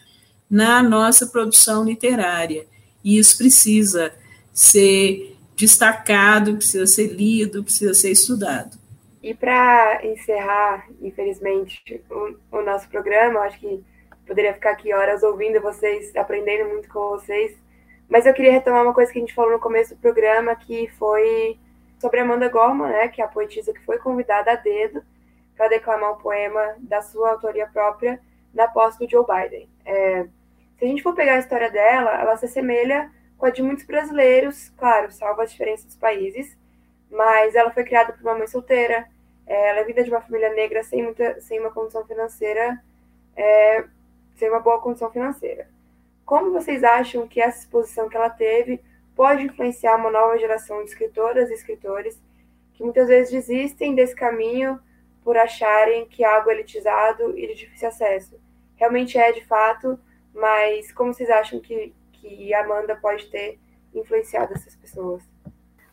na 0.49 0.83
nossa 0.83 1.27
produção 1.27 1.83
literária. 1.83 2.65
E 3.03 3.17
isso 3.17 3.37
precisa 3.37 4.13
ser 4.51 5.37
destacado, 5.55 6.55
precisa 6.55 6.85
ser 6.85 7.07
lido, 7.07 7.63
precisa 7.63 7.93
ser 7.93 8.11
estudado. 8.11 8.77
E 9.21 9.33
para 9.33 10.01
encerrar, 10.05 10.87
infelizmente, 11.01 12.01
o, 12.09 12.57
o, 12.57 12.61
nosso 12.61 12.89
programa, 12.89 13.41
acho 13.41 13.59
que 13.59 13.83
poderia 14.25 14.53
ficar 14.53 14.71
aqui 14.71 14.93
horas 14.93 15.23
ouvindo 15.23 15.61
vocês, 15.61 16.15
aprendendo 16.15 16.69
muito 16.69 16.87
com 16.89 16.99
vocês, 17.09 17.53
mas 18.07 18.25
eu 18.25 18.33
queria 18.33 18.53
retomar 18.53 18.83
uma 18.83 18.93
coisa 18.93 19.11
que 19.11 19.19
a 19.19 19.21
gente 19.21 19.33
falou 19.33 19.51
no 19.51 19.59
começo 19.59 19.93
do 19.93 20.01
programa, 20.01 20.55
que 20.55 20.89
foi 20.97 21.57
sobre 21.99 22.21
Amanda 22.21 22.47
Gorman, 22.47 22.89
né, 22.89 23.07
que 23.09 23.21
é 23.21 23.25
a 23.25 23.27
poetisa 23.27 23.73
que 23.73 23.85
foi 23.85 23.97
convidada 23.99 24.51
a 24.51 24.55
dedo 24.55 25.03
para 25.55 25.67
declamar 25.67 26.13
um 26.13 26.17
poema 26.17 26.75
da 26.79 27.01
sua 27.01 27.31
autoria 27.31 27.67
própria 27.67 28.19
na 28.53 28.67
posse 28.67 28.97
do 28.97 29.09
Joe 29.09 29.25
Biden. 29.25 29.69
É, 29.85 30.23
se 30.77 30.85
a 30.85 30.87
gente 30.87 31.03
for 31.03 31.13
pegar 31.13 31.35
a 31.35 31.39
história 31.39 31.69
dela, 31.69 32.19
ela 32.19 32.37
se 32.37 32.45
assemelha 32.45 33.11
com 33.37 33.45
a 33.45 33.49
de 33.49 33.61
muitos 33.61 33.85
brasileiros, 33.85 34.69
claro, 34.77 35.11
salvo 35.11 35.41
as 35.41 35.51
diferenças 35.51 35.85
dos 35.85 35.95
países, 35.97 36.57
mas 37.11 37.55
ela 37.55 37.71
foi 37.71 37.83
criada 37.83 38.13
por 38.13 38.21
uma 38.21 38.35
mãe 38.35 38.47
solteira, 38.47 39.07
é, 39.45 39.69
ela 39.69 39.79
é 39.79 39.83
vinda 39.83 40.03
de 40.03 40.09
uma 40.09 40.21
família 40.21 40.53
negra 40.53 40.83
sem, 40.83 41.03
muita, 41.03 41.41
sem 41.41 41.59
uma 41.59 41.71
condição 41.71 42.05
financeira, 42.05 42.81
é, 43.35 43.85
sem 44.35 44.49
uma 44.49 44.59
boa 44.59 44.79
condição 44.79 45.11
financeira. 45.11 45.67
Como 46.25 46.51
vocês 46.51 46.83
acham 46.83 47.27
que 47.27 47.41
essa 47.41 47.59
exposição 47.59 48.07
que 48.07 48.15
ela 48.15 48.29
teve 48.29 48.81
pode 49.19 49.43
influenciar 49.43 49.97
uma 49.97 50.09
nova 50.09 50.37
geração 50.37 50.81
de 50.81 50.91
escritoras 50.91 51.49
e 51.49 51.53
escritores 51.53 52.17
que 52.71 52.81
muitas 52.81 53.09
vezes 53.09 53.29
desistem 53.29 53.93
desse 53.93 54.15
caminho 54.15 54.79
por 55.21 55.35
acharem 55.35 56.05
que 56.05 56.23
é 56.23 56.35
algo 56.37 56.49
elitizado 56.49 57.37
e 57.37 57.45
de 57.47 57.53
difícil 57.53 57.89
acesso? 57.89 58.39
Realmente 58.77 59.17
é 59.17 59.33
de 59.33 59.45
fato, 59.45 59.99
mas 60.33 60.93
como 60.93 61.13
vocês 61.13 61.29
acham 61.29 61.59
que, 61.59 61.93
que 62.13 62.53
Amanda 62.53 62.95
pode 62.95 63.25
ter 63.25 63.59
influenciado 63.93 64.53
essas 64.53 64.73
pessoas? 64.77 65.21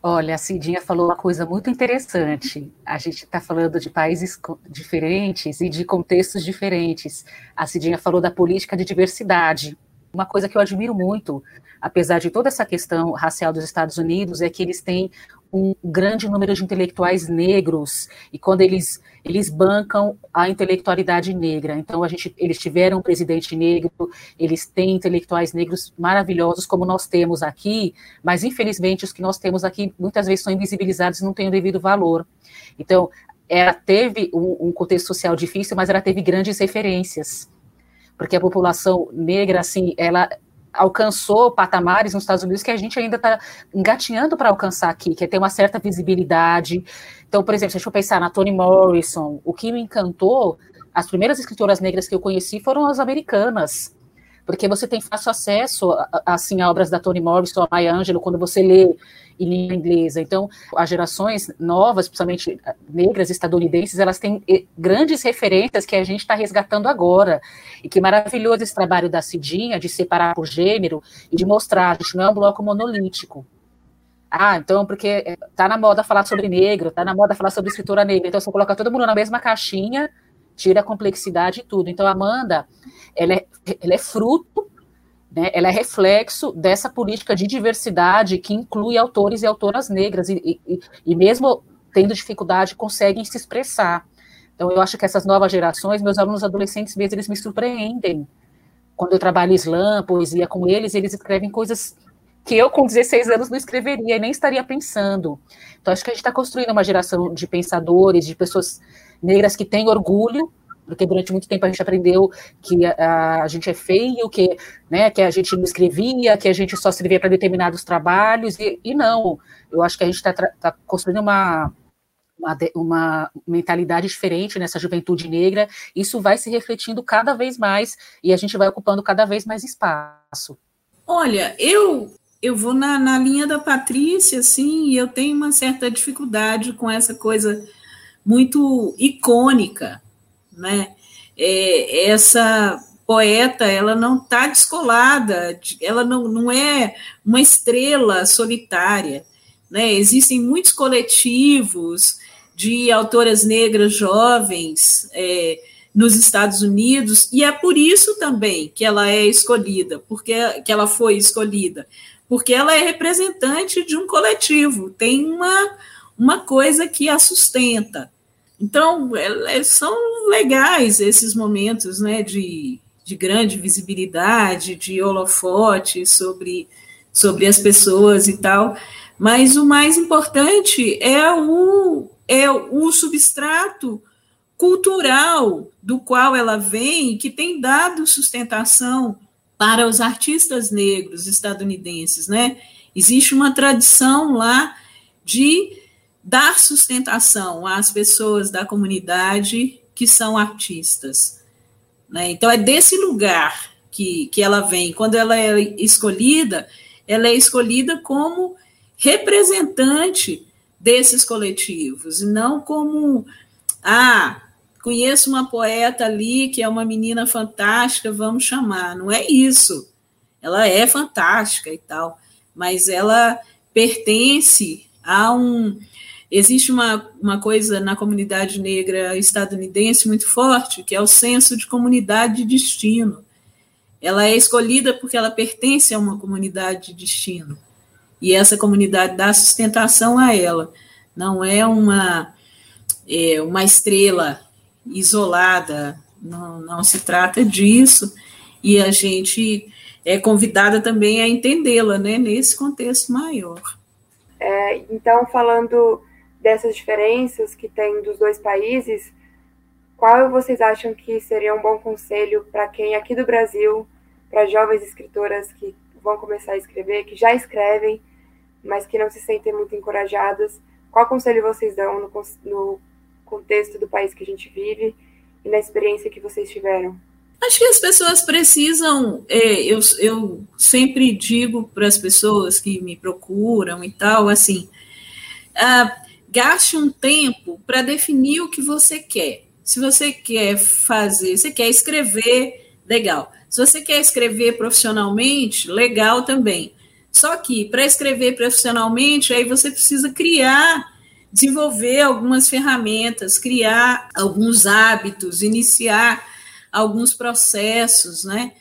Olha, 0.01 0.35
a 0.35 0.37
Cidinha 0.37 0.79
falou 0.79 1.07
uma 1.07 1.17
coisa 1.17 1.45
muito 1.45 1.69
interessante. 1.69 2.73
A 2.85 2.97
gente 2.97 3.25
está 3.25 3.41
falando 3.41 3.77
de 3.77 3.89
países 3.89 4.39
diferentes 4.69 5.59
e 5.59 5.67
de 5.67 5.83
contextos 5.83 6.45
diferentes. 6.45 7.25
A 7.53 7.67
Cidinha 7.67 7.97
falou 7.97 8.21
da 8.21 8.31
política 8.31 8.77
de 8.77 8.85
diversidade. 8.85 9.77
Uma 10.13 10.25
coisa 10.25 10.47
que 10.47 10.57
eu 10.57 10.61
admiro 10.61 10.95
muito, 10.95 11.43
apesar 11.81 12.19
de 12.19 12.29
toda 12.29 12.47
essa 12.47 12.65
questão 12.65 13.11
racial 13.11 13.51
dos 13.51 13.63
Estados 13.63 13.97
Unidos, 13.97 14.41
é 14.41 14.49
que 14.49 14.63
eles 14.63 14.81
têm 14.81 15.11
um 15.51 15.75
grande 15.83 16.29
número 16.29 16.53
de 16.53 16.63
intelectuais 16.63 17.27
negros 17.27 18.09
e 18.31 18.39
quando 18.39 18.61
eles 18.61 19.01
eles 19.23 19.49
bancam 19.49 20.17
a 20.33 20.49
intelectualidade 20.49 21.33
negra. 21.33 21.77
Então 21.77 22.03
a 22.03 22.07
gente 22.07 22.33
eles 22.37 22.57
tiveram 22.57 22.99
um 22.99 23.01
presidente 23.01 23.55
negro, 23.55 23.91
eles 24.39 24.65
têm 24.65 24.95
intelectuais 24.95 25.53
negros 25.53 25.93
maravilhosos 25.97 26.65
como 26.65 26.85
nós 26.85 27.07
temos 27.07 27.43
aqui, 27.43 27.93
mas 28.23 28.43
infelizmente 28.43 29.05
os 29.05 29.13
que 29.13 29.21
nós 29.21 29.37
temos 29.37 29.63
aqui 29.63 29.93
muitas 29.99 30.27
vezes 30.27 30.43
são 30.43 30.53
invisibilizados 30.53 31.19
e 31.19 31.25
não 31.25 31.33
têm 31.33 31.47
o 31.47 31.51
devido 31.51 31.79
valor. 31.79 32.25
Então 32.77 33.09
ela 33.49 33.73
teve 33.73 34.29
um, 34.33 34.67
um 34.67 34.71
contexto 34.71 35.07
social 35.07 35.35
difícil, 35.35 35.75
mas 35.75 35.89
ela 35.89 36.01
teve 36.01 36.21
grandes 36.21 36.59
referências 36.59 37.49
porque 38.17 38.35
a 38.35 38.41
população 38.41 39.09
negra, 39.13 39.59
assim, 39.59 39.93
ela 39.97 40.29
alcançou 40.73 41.51
patamares 41.51 42.13
nos 42.13 42.23
Estados 42.23 42.43
Unidos 42.43 42.63
que 42.63 42.71
a 42.71 42.77
gente 42.77 42.99
ainda 42.99 43.15
está 43.15 43.39
engatinhando 43.73 44.37
para 44.37 44.49
alcançar 44.49 44.89
aqui, 44.89 45.15
que 45.15 45.23
é 45.23 45.27
ter 45.27 45.37
uma 45.37 45.49
certa 45.49 45.79
visibilidade. 45.79 46.83
Então, 47.27 47.43
por 47.43 47.53
exemplo, 47.53 47.73
se 47.73 47.79
for 47.79 47.91
pensar 47.91 48.19
na 48.19 48.29
Toni 48.29 48.51
Morrison, 48.51 49.41
o 49.43 49.53
que 49.53 49.71
me 49.71 49.81
encantou, 49.81 50.57
as 50.93 51.07
primeiras 51.07 51.39
escritoras 51.39 51.79
negras 51.79 52.07
que 52.07 52.15
eu 52.15 52.19
conheci 52.19 52.59
foram 52.59 52.87
as 52.87 52.99
americanas, 52.99 53.95
porque 54.47 54.67
você 54.67 54.87
tem 54.87 55.01
fácil 55.01 55.29
acesso 55.29 55.93
assim 56.25 56.61
a 56.61 56.71
obras 56.71 56.89
da 56.89 56.99
Toni 56.99 57.19
Morrison, 57.19 57.63
a 57.63 57.67
Maya 57.69 57.93
Angelou, 57.93 58.21
quando 58.21 58.39
você 58.39 58.63
lê 58.63 58.95
em 59.37 59.49
língua 59.49 59.75
inglesa. 59.75 60.21
Então, 60.21 60.49
as 60.75 60.89
gerações 60.89 61.51
novas, 61.59 62.07
principalmente 62.07 62.57
negras 62.89 63.29
estadunidenses, 63.29 63.99
elas 63.99 64.17
têm 64.17 64.41
eh, 64.47 64.63
grandes 64.77 65.21
referências 65.21 65.85
que 65.85 65.95
a 65.95 66.03
gente 66.03 66.21
está 66.21 66.33
resgatando 66.33 66.87
agora. 66.87 67.41
E 67.83 67.89
que 67.89 67.99
maravilhoso 67.99 68.63
esse 68.63 68.73
trabalho 68.73 69.09
da 69.09 69.21
Cidinha 69.21 69.77
de 69.79 69.89
separar 69.89 70.33
por 70.33 70.47
gênero 70.47 71.03
e 71.29 71.35
de 71.35 71.45
mostrar, 71.45 71.91
a 71.91 71.93
gente 71.95 72.15
não 72.15 72.23
é 72.23 72.29
um 72.29 72.33
bloco 72.33 72.63
monolítico. 72.63 73.45
Ah, 74.31 74.57
então, 74.57 74.85
porque 74.85 75.37
tá 75.55 75.67
na 75.67 75.77
moda 75.77 76.03
falar 76.03 76.25
sobre 76.25 76.49
negro, 76.49 76.89
tá 76.89 77.03
na 77.03 77.13
moda 77.13 77.35
falar 77.35 77.49
sobre 77.49 77.69
escritora 77.69 78.03
negra, 78.03 78.27
então 78.27 78.41
você 78.41 78.51
coloca 78.51 78.75
todo 78.75 78.91
mundo 78.91 79.05
na 79.05 79.15
mesma 79.15 79.39
caixinha, 79.39 80.09
tira 80.57 80.81
a 80.81 80.83
complexidade 80.83 81.61
e 81.61 81.63
tudo. 81.63 81.89
Então, 81.89 82.05
a 82.05 82.11
Amanda, 82.11 82.67
ela 83.15 83.33
é, 83.33 83.45
ela 83.81 83.93
é 83.93 83.97
fruto 83.97 84.67
né, 85.37 85.51
ela 85.53 85.67
é 85.67 85.71
reflexo 85.71 86.51
dessa 86.51 86.89
política 86.89 87.35
de 87.35 87.45
diversidade 87.45 88.37
que 88.39 88.53
inclui 88.53 88.97
autores 88.97 89.43
e 89.43 89.45
autoras 89.45 89.89
negras, 89.89 90.29
e, 90.29 90.59
e, 90.65 90.79
e 91.05 91.15
mesmo 91.15 91.63
tendo 91.93 92.13
dificuldade, 92.13 92.75
conseguem 92.75 93.23
se 93.23 93.37
expressar. 93.37 94.07
Então, 94.55 94.71
eu 94.71 94.81
acho 94.81 94.97
que 94.97 95.05
essas 95.05 95.25
novas 95.25 95.51
gerações, 95.51 96.01
meus 96.01 96.17
alunos 96.17 96.43
adolescentes 96.43 96.95
mesmo, 96.95 97.15
eles 97.15 97.27
me 97.27 97.35
surpreendem. 97.35 98.27
Quando 98.95 99.13
eu 99.13 99.19
trabalho 99.19 99.53
slam, 99.53 100.03
poesia 100.03 100.47
com 100.47 100.67
eles, 100.67 100.95
eles 100.95 101.13
escrevem 101.13 101.51
coisas 101.51 101.95
que 102.43 102.55
eu, 102.55 102.69
com 102.69 102.87
16 102.87 103.29
anos, 103.29 103.49
não 103.49 103.57
escreveria 103.57 104.15
e 104.15 104.19
nem 104.19 104.31
estaria 104.31 104.63
pensando. 104.63 105.39
Então, 105.79 105.91
acho 105.91 106.03
que 106.03 106.09
a 106.09 106.13
gente 106.13 106.21
está 106.21 106.31
construindo 106.31 106.71
uma 106.71 106.83
geração 106.83 107.33
de 107.33 107.45
pensadores, 107.45 108.25
de 108.25 108.35
pessoas 108.35 108.79
negras 109.21 109.55
que 109.55 109.65
têm 109.65 109.87
orgulho 109.87 110.51
porque 110.87 111.05
durante 111.05 111.31
muito 111.31 111.47
tempo 111.47 111.65
a 111.65 111.69
gente 111.69 111.81
aprendeu 111.81 112.31
que 112.61 112.85
a, 112.85 113.43
a, 113.43 113.47
gente 113.47 113.69
é 113.69 113.73
feio, 113.73 114.29
que, 114.29 114.57
né, 114.89 115.11
que 115.11 115.21
a 115.21 115.29
gente 115.29 115.55
não 115.55 115.63
escrevia, 115.63 116.37
que 116.37 116.47
a 116.47 116.53
gente 116.53 116.75
só 116.77 116.89
escrevia 116.89 117.19
para 117.19 117.29
determinados 117.29 117.83
trabalhos, 117.83 118.57
e, 118.57 118.79
e, 118.83 118.95
não. 118.95 119.37
Eu 119.69 119.83
acho 119.83 119.97
que 119.97 120.03
a 120.05 120.07
gente 120.07 120.15
está 120.15 120.33
tá 120.33 120.73
construindo 120.85 121.19
uma, 121.19 121.73
uma, 122.39 122.57
uma, 122.73 123.31
mentalidade 123.45 124.07
diferente 124.07 124.57
nessa 124.57 124.79
juventude 124.79 125.27
negra, 125.27 125.67
isso 125.93 126.21
vai 126.21 126.37
se 126.37 126.49
refletindo 126.49 127.03
cada 127.03 127.33
vez 127.33 127.57
mais, 127.57 127.97
e 128.23 128.31
a 128.31 128.37
gente 128.37 128.57
vai 128.57 128.69
ocupando 128.69 129.03
cada 129.03 129.25
vez 129.25 129.45
mais 129.45 129.63
espaço. 129.63 130.57
Olha, 131.05 131.55
eu 131.59 132.11
eu 132.39 132.55
vou 132.55 132.73
na, 132.73 132.99
na 132.99 133.17
linha 133.17 133.47
da 133.47 133.57
Patrícia, 133.57 134.39
assim, 134.39 134.89
e 134.89 134.95
eu 134.95 135.07
tenho 135.07 135.35
uma 135.35 135.51
certa 135.51 135.89
dificuldade 135.89 136.71
com 136.73 136.89
essa 136.89 137.15
coisa 137.15 137.67
muito 138.27 138.93
icônica, 138.99 140.01
né? 140.51 140.91
É, 141.37 142.09
essa 142.09 142.77
poeta, 143.05 143.63
ela 143.63 143.95
não 143.95 144.17
está 144.17 144.47
descolada, 144.47 145.57
ela 145.79 146.03
não, 146.03 146.27
não 146.27 146.51
é 146.51 146.93
uma 147.25 147.39
estrela 147.39 148.25
solitária. 148.25 149.25
Né? 149.71 149.93
Existem 149.93 150.41
muitos 150.41 150.73
coletivos 150.73 152.17
de 152.53 152.91
autoras 152.91 153.45
negras 153.45 153.93
jovens 153.93 155.07
é, 155.13 155.61
nos 155.95 156.15
Estados 156.15 156.61
Unidos, 156.61 157.29
e 157.31 157.45
é 157.45 157.51
por 157.51 157.77
isso 157.77 158.19
também 158.19 158.69
que 158.75 158.83
ela 158.83 159.09
é 159.09 159.25
escolhida, 159.25 159.99
porque 159.99 160.33
que 160.65 160.71
ela 160.71 160.85
foi 160.85 161.15
escolhida, 161.15 161.87
porque 162.27 162.53
ela 162.53 162.75
é 162.75 162.83
representante 162.83 163.85
de 163.85 163.95
um 163.95 164.05
coletivo, 164.05 164.89
tem 164.89 165.23
uma, 165.25 165.77
uma 166.17 166.39
coisa 166.39 166.87
que 166.87 167.07
a 167.07 167.17
sustenta. 167.17 168.11
Então, 168.59 169.15
é, 169.15 169.57
é 169.57 169.63
são 169.63 169.95
legais 170.29 170.99
esses 170.99 171.35
momentos 171.35 171.99
né, 171.99 172.23
de, 172.23 172.79
de 173.03 173.15
grande 173.15 173.57
visibilidade, 173.57 174.75
de 174.75 175.01
holofote 175.01 176.05
sobre, 176.05 176.67
sobre 177.13 177.45
as 177.45 177.59
pessoas 177.59 178.27
e 178.27 178.37
tal, 178.37 178.75
mas 179.17 179.55
o 179.55 179.65
mais 179.65 179.97
importante 179.97 181.01
é 181.01 181.31
o, 181.31 182.09
é 182.27 182.49
o 182.49 182.91
substrato 182.91 184.01
cultural 184.57 185.69
do 185.81 185.99
qual 185.99 186.35
ela 186.35 186.57
vem, 186.57 187.17
que 187.17 187.29
tem 187.29 187.61
dado 187.61 188.07
sustentação 188.07 189.17
para 189.57 189.87
os 189.87 190.01
artistas 190.01 190.71
negros 190.71 191.27
estadunidenses, 191.27 192.27
né? 192.27 192.57
Existe 192.95 193.33
uma 193.35 193.53
tradição 193.53 194.33
lá 194.33 194.75
de 195.23 195.86
dar 196.27 196.59
sustentação 196.59 197.65
às 197.65 197.89
pessoas 197.89 198.51
da 198.51 198.65
comunidade 198.65 199.79
que 199.95 200.05
são 200.05 200.37
artistas. 200.37 201.41
Né? 202.09 202.31
Então, 202.31 202.51
é 202.51 202.57
desse 202.57 202.97
lugar 202.97 203.71
que, 203.89 204.27
que 204.27 204.43
ela 204.43 204.59
vem. 204.59 204.91
Quando 204.91 205.15
ela 205.15 205.37
é 205.37 205.57
escolhida, 205.81 206.67
ela 207.07 207.29
é 207.29 207.33
escolhida 207.33 208.01
como 208.01 208.57
representante 208.97 210.45
desses 210.77 211.23
coletivos, 211.23 212.21
e 212.21 212.25
não 212.25 212.59
como, 212.59 213.25
ah, 213.81 214.41
conheço 214.83 215.29
uma 215.29 215.49
poeta 215.49 216.05
ali 216.05 216.49
que 216.49 216.61
é 216.61 216.67
uma 216.67 216.83
menina 216.83 217.25
fantástica, 217.25 218.11
vamos 218.11 218.43
chamar. 218.43 218.97
Não 218.97 219.09
é 219.09 219.25
isso. 219.25 219.89
Ela 220.41 220.67
é 220.67 220.85
fantástica 220.85 221.71
e 221.71 221.77
tal, 221.77 222.19
mas 222.53 222.89
ela 222.89 223.39
pertence 223.73 224.85
a 225.01 225.33
um. 225.33 225.79
Existe 226.29 226.71
uma, 226.71 227.09
uma 227.21 227.39
coisa 227.39 227.79
na 227.79 227.95
comunidade 227.95 228.59
negra 228.59 229.17
estadunidense 229.17 230.07
muito 230.07 230.27
forte, 230.27 230.83
que 230.83 230.93
é 230.93 231.01
o 231.01 231.07
senso 231.07 231.55
de 231.55 231.65
comunidade 231.65 232.37
de 232.37 232.45
destino. 232.45 233.23
Ela 234.01 234.25
é 234.25 234.35
escolhida 234.35 234.93
porque 234.93 235.15
ela 235.15 235.31
pertence 235.31 235.93
a 235.93 235.99
uma 235.99 236.17
comunidade 236.17 236.87
de 236.87 237.05
destino. 237.05 237.57
E 238.21 238.33
essa 238.33 238.57
comunidade 238.57 239.15
dá 239.15 239.33
sustentação 239.33 240.17
a 240.17 240.35
ela. 240.35 240.73
Não 241.15 241.43
é 241.43 241.65
uma, 241.65 242.33
é, 243.07 243.41
uma 243.41 243.63
estrela 243.63 244.41
isolada, 244.85 245.99
não, 246.21 246.59
não 246.59 246.83
se 246.83 246.99
trata 246.99 247.43
disso, 247.43 248.13
e 248.61 248.79
a 248.79 248.91
gente 248.91 249.71
é 250.03 250.17
convidada 250.17 250.81
também 250.81 251.21
a 251.21 251.27
entendê-la 251.27 251.97
né, 251.97 252.17
nesse 252.17 252.55
contexto 252.55 253.11
maior. 253.11 253.61
É, 254.39 254.77
então, 254.89 255.25
falando 255.27 256.01
dessas 256.39 256.75
diferenças 256.75 257.55
que 257.55 257.67
tem 257.67 258.01
dos 258.01 258.17
dois 258.17 258.39
países, 258.39 259.11
qual 259.95 260.29
vocês 260.29 260.61
acham 260.61 260.93
que 260.93 261.19
seria 261.19 261.55
um 261.55 261.61
bom 261.61 261.79
conselho 261.79 262.45
para 262.51 262.67
quem 262.67 262.95
aqui 262.95 263.15
do 263.15 263.25
Brasil, 263.25 263.87
para 264.29 264.45
jovens 264.45 264.83
escritoras 264.83 265.51
que 265.53 265.75
vão 266.01 266.17
começar 266.17 266.53
a 266.53 266.57
escrever, 266.57 267.05
que 267.05 267.15
já 267.15 267.33
escrevem, 267.33 268.01
mas 268.63 268.85
que 268.85 268.97
não 268.97 269.09
se 269.09 269.19
sentem 269.19 269.53
muito 269.53 269.75
encorajadas, 269.75 270.59
qual 270.91 271.07
conselho 271.07 271.41
vocês 271.41 271.75
dão 271.75 271.99
no, 271.99 272.11
no 272.43 272.79
contexto 273.25 273.77
do 273.79 273.87
país 273.87 274.13
que 274.13 274.23
a 274.23 274.25
gente 274.25 274.49
vive 274.49 274.95
e 275.43 275.49
na 275.49 275.59
experiência 275.59 276.09
que 276.09 276.19
vocês 276.19 276.49
tiveram? 276.49 276.99
Acho 277.41 277.59
que 277.59 277.65
as 277.65 277.79
pessoas 277.79 278.23
precisam. 278.23 279.23
É, 279.29 279.61
eu, 279.61 279.79
eu 279.99 280.43
sempre 280.57 281.13
digo 281.13 281.69
para 281.73 281.85
as 281.85 281.97
pessoas 281.97 282.59
que 282.59 282.81
me 282.81 282.95
procuram 282.95 283.83
e 283.83 283.91
tal, 283.91 284.27
assim, 284.27 284.67
ah, 285.55 285.95
gaste 286.37 286.77
um 286.77 286.91
tempo 286.91 287.59
para 287.65 287.81
definir 287.81 288.41
o 288.41 288.49
que 288.51 288.61
você 288.61 288.99
quer. 288.99 289.47
Se 289.63 289.79
você 289.79 290.11
quer 290.11 290.55
fazer, 290.55 291.35
você 291.35 291.49
quer 291.49 291.67
escrever, 291.67 292.75
legal. 292.87 293.31
Se 293.49 293.59
você 293.59 293.81
quer 293.81 293.99
escrever 293.99 294.55
profissionalmente, 294.55 295.67
legal 295.67 296.21
também. 296.21 296.73
Só 297.11 297.35
que 297.37 297.65
para 297.65 297.83
escrever 297.83 298.35
profissionalmente, 298.35 299.33
aí 299.33 299.45
você 299.45 299.71
precisa 299.71 300.11
criar 300.11 300.95
desenvolver 301.33 302.01
algumas 302.01 302.47
ferramentas, 302.47 303.39
criar 303.39 304.07
alguns 304.15 304.67
hábitos, 304.67 305.41
iniciar 305.41 306.23
alguns 306.71 307.15
processos, 307.15 308.23
né? 308.23 308.53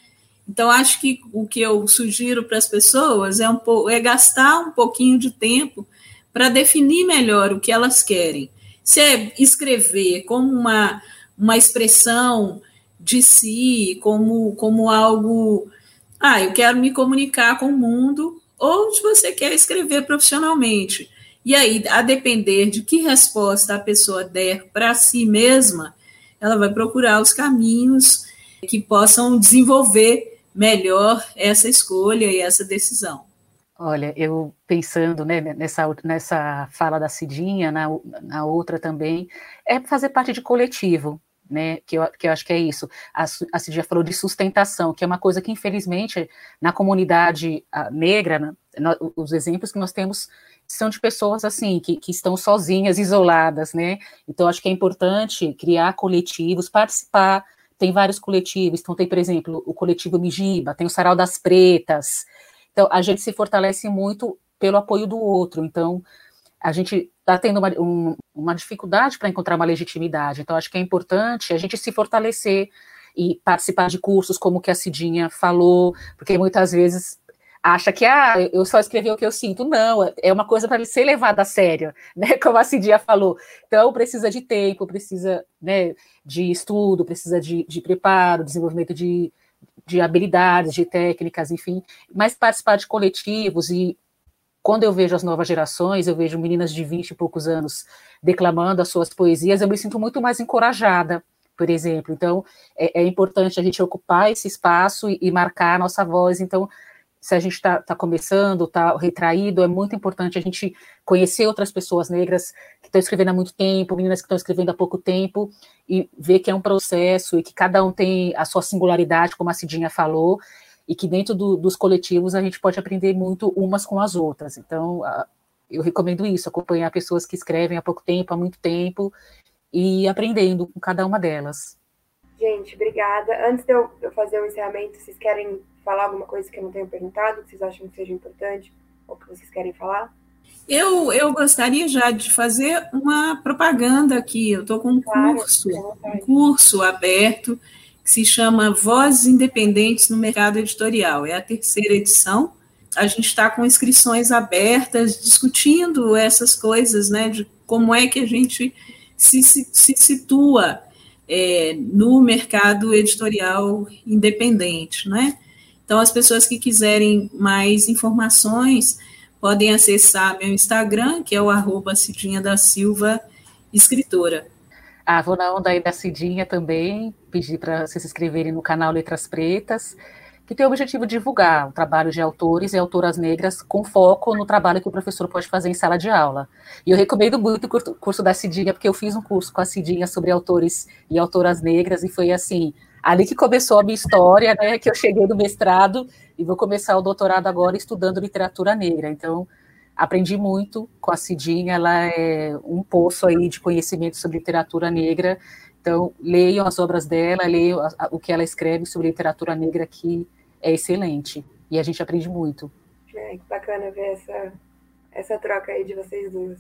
Então, 0.48 0.70
acho 0.70 1.00
que 1.00 1.20
o 1.32 1.46
que 1.46 1.60
eu 1.60 1.86
sugiro 1.86 2.42
para 2.44 2.56
as 2.56 2.66
pessoas 2.66 3.38
é, 3.38 3.48
um, 3.48 3.60
é 3.90 4.00
gastar 4.00 4.60
um 4.60 4.70
pouquinho 4.70 5.18
de 5.18 5.30
tempo 5.30 5.86
para 6.36 6.50
definir 6.50 7.06
melhor 7.06 7.50
o 7.50 7.58
que 7.58 7.72
elas 7.72 8.02
querem. 8.02 8.50
Se 8.84 9.00
é 9.00 9.32
escrever 9.38 10.24
como 10.24 10.52
uma, 10.52 11.00
uma 11.38 11.56
expressão 11.56 12.60
de 13.00 13.22
si, 13.22 13.98
como, 14.02 14.54
como 14.56 14.90
algo. 14.90 15.66
Ah, 16.20 16.42
eu 16.42 16.52
quero 16.52 16.76
me 16.76 16.92
comunicar 16.92 17.58
com 17.58 17.70
o 17.70 17.78
mundo, 17.78 18.38
ou 18.58 18.92
se 18.92 19.00
você 19.00 19.32
quer 19.32 19.54
escrever 19.54 20.04
profissionalmente. 20.04 21.10
E 21.42 21.54
aí, 21.54 21.82
a 21.88 22.02
depender 22.02 22.66
de 22.66 22.82
que 22.82 22.98
resposta 22.98 23.74
a 23.74 23.80
pessoa 23.80 24.22
der 24.22 24.66
para 24.74 24.92
si 24.92 25.24
mesma, 25.24 25.94
ela 26.38 26.58
vai 26.58 26.70
procurar 26.70 27.22
os 27.22 27.32
caminhos 27.32 28.26
que 28.68 28.78
possam 28.78 29.38
desenvolver 29.38 30.38
melhor 30.54 31.26
essa 31.34 31.66
escolha 31.66 32.26
e 32.26 32.40
essa 32.40 32.62
decisão. 32.62 33.25
Olha, 33.78 34.14
eu 34.16 34.54
pensando 34.66 35.22
né, 35.24 35.40
nessa, 35.40 35.86
nessa 36.02 36.66
fala 36.70 36.98
da 36.98 37.10
Cidinha, 37.10 37.70
na, 37.70 37.88
na 38.22 38.46
outra 38.46 38.78
também, 38.78 39.28
é 39.66 39.78
fazer 39.80 40.08
parte 40.08 40.32
de 40.32 40.40
coletivo, 40.40 41.20
né, 41.48 41.76
que 41.86 41.96
eu, 41.96 42.06
que 42.18 42.26
eu 42.26 42.32
acho 42.32 42.44
que 42.44 42.54
é 42.54 42.58
isso. 42.58 42.88
A, 43.12 43.24
a 43.52 43.58
Cidinha 43.58 43.84
falou 43.84 44.02
de 44.02 44.14
sustentação, 44.14 44.94
que 44.94 45.04
é 45.04 45.06
uma 45.06 45.18
coisa 45.18 45.42
que, 45.42 45.52
infelizmente, 45.52 46.28
na 46.58 46.72
comunidade 46.72 47.64
negra, 47.92 48.38
né, 48.38 48.54
os 49.14 49.32
exemplos 49.32 49.72
que 49.72 49.78
nós 49.78 49.92
temos 49.92 50.26
são 50.66 50.88
de 50.88 50.98
pessoas 50.98 51.44
assim, 51.44 51.78
que, 51.78 51.96
que 51.98 52.10
estão 52.10 52.34
sozinhas, 52.34 52.98
isoladas, 52.98 53.74
né? 53.74 53.98
Então, 54.26 54.48
acho 54.48 54.60
que 54.62 54.68
é 54.70 54.72
importante 54.72 55.52
criar 55.52 55.92
coletivos, 55.92 56.68
participar. 56.68 57.44
Tem 57.78 57.92
vários 57.92 58.18
coletivos, 58.18 58.80
então 58.80 58.94
tem, 58.96 59.06
por 59.06 59.18
exemplo, 59.18 59.62
o 59.66 59.74
coletivo 59.74 60.18
Mijiba, 60.18 60.74
tem 60.74 60.86
o 60.86 60.90
Sarau 60.90 61.14
das 61.14 61.36
Pretas. 61.36 62.24
Então, 62.76 62.90
a 62.92 63.00
gente 63.00 63.22
se 63.22 63.32
fortalece 63.32 63.88
muito 63.88 64.38
pelo 64.58 64.76
apoio 64.76 65.06
do 65.06 65.16
outro. 65.16 65.64
Então, 65.64 66.02
a 66.62 66.72
gente 66.72 67.10
está 67.20 67.38
tendo 67.38 67.56
uma, 67.56 67.70
um, 67.80 68.14
uma 68.34 68.54
dificuldade 68.54 69.18
para 69.18 69.30
encontrar 69.30 69.56
uma 69.56 69.64
legitimidade. 69.64 70.42
Então, 70.42 70.54
acho 70.54 70.70
que 70.70 70.76
é 70.76 70.80
importante 70.80 71.54
a 71.54 71.58
gente 71.58 71.74
se 71.78 71.90
fortalecer 71.90 72.68
e 73.16 73.40
participar 73.42 73.88
de 73.88 73.98
cursos 73.98 74.36
como 74.36 74.60
que 74.60 74.70
a 74.70 74.74
Cidinha 74.74 75.30
falou, 75.30 75.94
porque 76.18 76.36
muitas 76.36 76.72
vezes 76.72 77.18
acha 77.62 77.90
que 77.90 78.04
ah, 78.04 78.34
eu 78.52 78.62
só 78.66 78.78
escrevi 78.78 79.10
o 79.10 79.16
que 79.16 79.24
eu 79.24 79.32
sinto. 79.32 79.64
Não, 79.64 80.12
é 80.22 80.30
uma 80.30 80.46
coisa 80.46 80.68
para 80.68 80.84
ser 80.84 81.04
levada 81.04 81.40
a 81.40 81.46
sério, 81.46 81.94
né? 82.14 82.36
Como 82.36 82.58
a 82.58 82.64
Cidia 82.64 82.98
falou. 82.98 83.38
Então, 83.66 83.90
precisa 83.90 84.28
de 84.30 84.42
tempo, 84.42 84.86
precisa 84.86 85.46
né, 85.62 85.94
de 86.22 86.50
estudo, 86.50 87.06
precisa 87.06 87.40
de, 87.40 87.64
de 87.66 87.80
preparo, 87.80 88.44
desenvolvimento 88.44 88.92
de, 88.92 89.32
de 89.84 90.00
habilidades, 90.00 90.72
de 90.72 90.84
técnicas, 90.84 91.50
enfim, 91.50 91.82
mas 92.14 92.34
participar 92.34 92.76
de 92.76 92.86
coletivos 92.86 93.70
e 93.70 93.96
quando 94.62 94.82
eu 94.82 94.92
vejo 94.92 95.14
as 95.14 95.22
novas 95.22 95.46
gerações, 95.46 96.08
eu 96.08 96.16
vejo 96.16 96.38
meninas 96.38 96.74
de 96.74 96.82
20 96.82 97.10
e 97.10 97.14
poucos 97.14 97.46
anos 97.46 97.84
declamando 98.20 98.82
as 98.82 98.88
suas 98.88 99.08
poesias, 99.08 99.60
eu 99.60 99.68
me 99.68 99.78
sinto 99.78 99.96
muito 99.96 100.20
mais 100.20 100.40
encorajada, 100.40 101.22
por 101.56 101.70
exemplo. 101.70 102.12
Então, 102.12 102.44
é, 102.76 103.00
é 103.00 103.06
importante 103.06 103.60
a 103.60 103.62
gente 103.62 103.80
ocupar 103.80 104.32
esse 104.32 104.48
espaço 104.48 105.08
e, 105.08 105.18
e 105.22 105.30
marcar 105.30 105.76
a 105.76 105.78
nossa 105.78 106.04
voz. 106.04 106.40
Então, 106.40 106.68
se 107.26 107.34
a 107.34 107.40
gente 107.40 107.54
está 107.54 107.82
tá 107.82 107.96
começando, 107.96 108.66
está 108.66 108.96
retraído, 108.96 109.60
é 109.60 109.66
muito 109.66 109.96
importante 109.96 110.38
a 110.38 110.40
gente 110.40 110.72
conhecer 111.04 111.44
outras 111.48 111.72
pessoas 111.72 112.08
negras 112.08 112.52
que 112.80 112.86
estão 112.86 113.00
escrevendo 113.00 113.30
há 113.30 113.32
muito 113.32 113.52
tempo, 113.52 113.96
meninas 113.96 114.20
que 114.20 114.26
estão 114.26 114.36
escrevendo 114.36 114.70
há 114.70 114.74
pouco 114.74 114.96
tempo, 114.96 115.50
e 115.88 116.08
ver 116.16 116.38
que 116.38 116.52
é 116.52 116.54
um 116.54 116.60
processo 116.60 117.36
e 117.36 117.42
que 117.42 117.52
cada 117.52 117.82
um 117.84 117.90
tem 117.90 118.32
a 118.36 118.44
sua 118.44 118.62
singularidade, 118.62 119.34
como 119.34 119.50
a 119.50 119.54
Cidinha 119.54 119.90
falou, 119.90 120.38
e 120.86 120.94
que 120.94 121.08
dentro 121.08 121.34
do, 121.34 121.56
dos 121.56 121.74
coletivos 121.74 122.36
a 122.36 122.40
gente 122.40 122.60
pode 122.60 122.78
aprender 122.78 123.12
muito 123.12 123.48
umas 123.56 123.84
com 123.84 123.98
as 123.98 124.14
outras. 124.14 124.56
Então, 124.56 125.02
eu 125.68 125.82
recomendo 125.82 126.24
isso, 126.24 126.48
acompanhar 126.48 126.92
pessoas 126.92 127.26
que 127.26 127.34
escrevem 127.34 127.76
há 127.76 127.82
pouco 127.82 128.04
tempo, 128.06 128.32
há 128.34 128.36
muito 128.36 128.56
tempo, 128.60 129.12
e 129.72 130.06
aprendendo 130.06 130.68
com 130.68 130.78
cada 130.78 131.04
uma 131.04 131.18
delas. 131.18 131.76
Gente, 132.38 132.74
obrigada. 132.74 133.48
Antes 133.48 133.64
de 133.64 133.72
eu, 133.72 133.90
fazer 134.14 134.40
o 134.40 134.46
encerramento, 134.46 134.98
vocês 134.98 135.16
querem 135.16 135.60
falar 135.84 136.04
alguma 136.04 136.26
coisa 136.26 136.50
que 136.50 136.58
eu 136.58 136.62
não 136.62 136.72
tenho 136.72 136.86
perguntado, 136.86 137.42
que 137.42 137.50
vocês 137.50 137.62
acham 137.62 137.88
que 137.88 137.96
seja 137.96 138.12
importante, 138.12 138.72
ou 139.08 139.16
que 139.16 139.28
vocês 139.28 139.48
querem 139.50 139.72
falar? 139.72 140.12
Eu, 140.68 141.12
eu 141.12 141.32
gostaria 141.32 141.86
já 141.86 142.10
de 142.10 142.34
fazer 142.34 142.88
uma 142.92 143.36
propaganda 143.36 144.18
aqui. 144.18 144.50
Eu 144.50 144.62
estou 144.62 144.80
com 144.80 144.90
um 144.90 145.00
claro, 145.00 145.36
curso, 145.36 145.68
um 146.04 146.18
curso 146.18 146.82
aberto 146.82 147.58
que 148.02 148.10
se 148.10 148.24
chama 148.24 148.70
Vozes 148.70 149.26
Independentes 149.26 150.08
no 150.08 150.16
Mercado 150.16 150.58
Editorial. 150.58 151.24
É 151.24 151.34
a 151.34 151.40
terceira 151.40 151.94
edição. 151.94 152.52
A 152.96 153.06
gente 153.06 153.26
está 153.26 153.48
com 153.48 153.64
inscrições 153.64 154.30
abertas, 154.30 155.20
discutindo 155.22 156.16
essas 156.16 156.54
coisas, 156.54 157.10
né? 157.10 157.28
De 157.28 157.46
como 157.66 157.94
é 157.94 158.06
que 158.06 158.20
a 158.20 158.26
gente 158.26 158.74
se, 159.16 159.42
se, 159.42 159.68
se 159.72 159.94
situa 159.96 160.82
é, 161.28 161.76
no 161.78 162.20
mercado 162.20 162.94
editorial 162.94 163.86
independente, 164.06 165.08
né? 165.08 165.38
Então, 165.84 165.98
as 165.98 166.10
pessoas 166.10 166.46
que 166.46 166.58
quiserem 166.58 167.30
mais 167.32 167.88
informações 167.88 168.98
podem 169.40 169.72
acessar 169.72 170.36
meu 170.38 170.48
Instagram, 170.48 171.22
que 171.22 171.34
é 171.34 171.40
o 171.40 171.50
arroba 171.50 171.94
Cidinha 171.94 172.40
da 172.40 172.56
Silva 172.56 173.20
Escritora. 173.72 174.46
Ah, 175.04 175.22
vou 175.22 175.36
na 175.36 175.54
onda 175.54 175.70
aí 175.70 175.80
da 175.80 175.92
Cidinha 175.92 176.44
também, 176.44 177.14
pedir 177.30 177.58
para 177.58 177.86
vocês 177.86 178.02
se 178.02 178.08
inscreverem 178.08 178.50
no 178.50 178.60
canal 178.60 178.92
Letras 178.92 179.28
Pretas, 179.28 179.96
que 180.46 180.54
tem 180.54 180.64
o 180.64 180.68
objetivo 180.68 181.06
de 181.06 181.16
divulgar 181.16 181.68
o 181.68 181.72
trabalho 181.72 182.10
de 182.10 182.20
autores 182.20 182.72
e 182.72 182.78
autoras 182.78 183.18
negras 183.18 183.60
com 183.60 183.82
foco 183.82 184.36
no 184.36 184.46
trabalho 184.46 184.80
que 184.80 184.88
o 184.88 184.92
professor 184.92 185.26
pode 185.26 185.48
fazer 185.48 185.68
em 185.68 185.74
sala 185.74 185.98
de 185.98 186.08
aula. 186.08 186.48
E 186.86 186.92
eu 186.92 186.96
recomendo 186.96 187.38
muito 187.38 187.64
o 187.64 187.94
curso 187.94 188.22
da 188.22 188.32
Cidinha, 188.32 188.72
porque 188.72 188.88
eu 188.88 188.94
fiz 188.94 189.16
um 189.16 189.22
curso 189.22 189.52
com 189.52 189.60
a 189.60 189.64
Cidinha 189.64 190.06
sobre 190.06 190.30
autores 190.30 190.86
e 191.10 191.18
autoras 191.18 191.60
negras, 191.60 192.04
e 192.04 192.08
foi 192.08 192.30
assim, 192.30 192.72
ali 193.02 193.26
que 193.26 193.34
começou 193.34 193.80
a 193.80 193.82
minha 193.82 193.94
história, 193.94 194.54
né, 194.54 194.78
que 194.78 194.88
eu 194.88 194.94
cheguei 194.94 195.26
no 195.26 195.36
mestrado 195.36 196.08
e 196.38 196.44
vou 196.44 196.56
começar 196.56 196.96
o 196.96 197.02
doutorado 197.02 197.46
agora 197.48 197.76
estudando 197.76 198.20
literatura 198.20 198.74
negra. 198.74 199.10
Então, 199.10 199.48
aprendi 199.96 200.36
muito 200.36 200.88
com 201.00 201.10
a 201.10 201.16
Cidinha, 201.16 201.74
ela 201.74 202.04
é 202.04 202.56
um 202.62 202.82
poço 202.82 203.26
aí 203.26 203.48
de 203.48 203.58
conhecimento 203.58 204.16
sobre 204.16 204.38
literatura 204.38 204.90
negra. 204.90 205.38
Então, 205.86 206.12
leiam 206.20 206.66
as 206.66 206.80
obras 206.80 207.06
dela, 207.06 207.46
leiam 207.46 207.78
o 208.10 208.18
que 208.18 208.32
ela 208.32 208.42
escreve 208.42 208.84
sobre 208.84 209.06
literatura 209.06 209.54
negra, 209.54 209.86
que 209.86 210.26
é 210.60 210.72
excelente. 210.72 211.44
E 211.70 211.78
a 211.78 211.82
gente 211.84 212.02
aprende 212.02 212.28
muito. 212.28 212.68
É, 213.14 213.36
que 213.36 213.42
bacana 213.48 213.92
ver 213.92 214.14
essa, 214.14 214.52
essa 215.12 215.38
troca 215.38 215.70
aí 215.70 215.84
de 215.84 215.94
vocês 215.94 216.32
duas. 216.32 216.58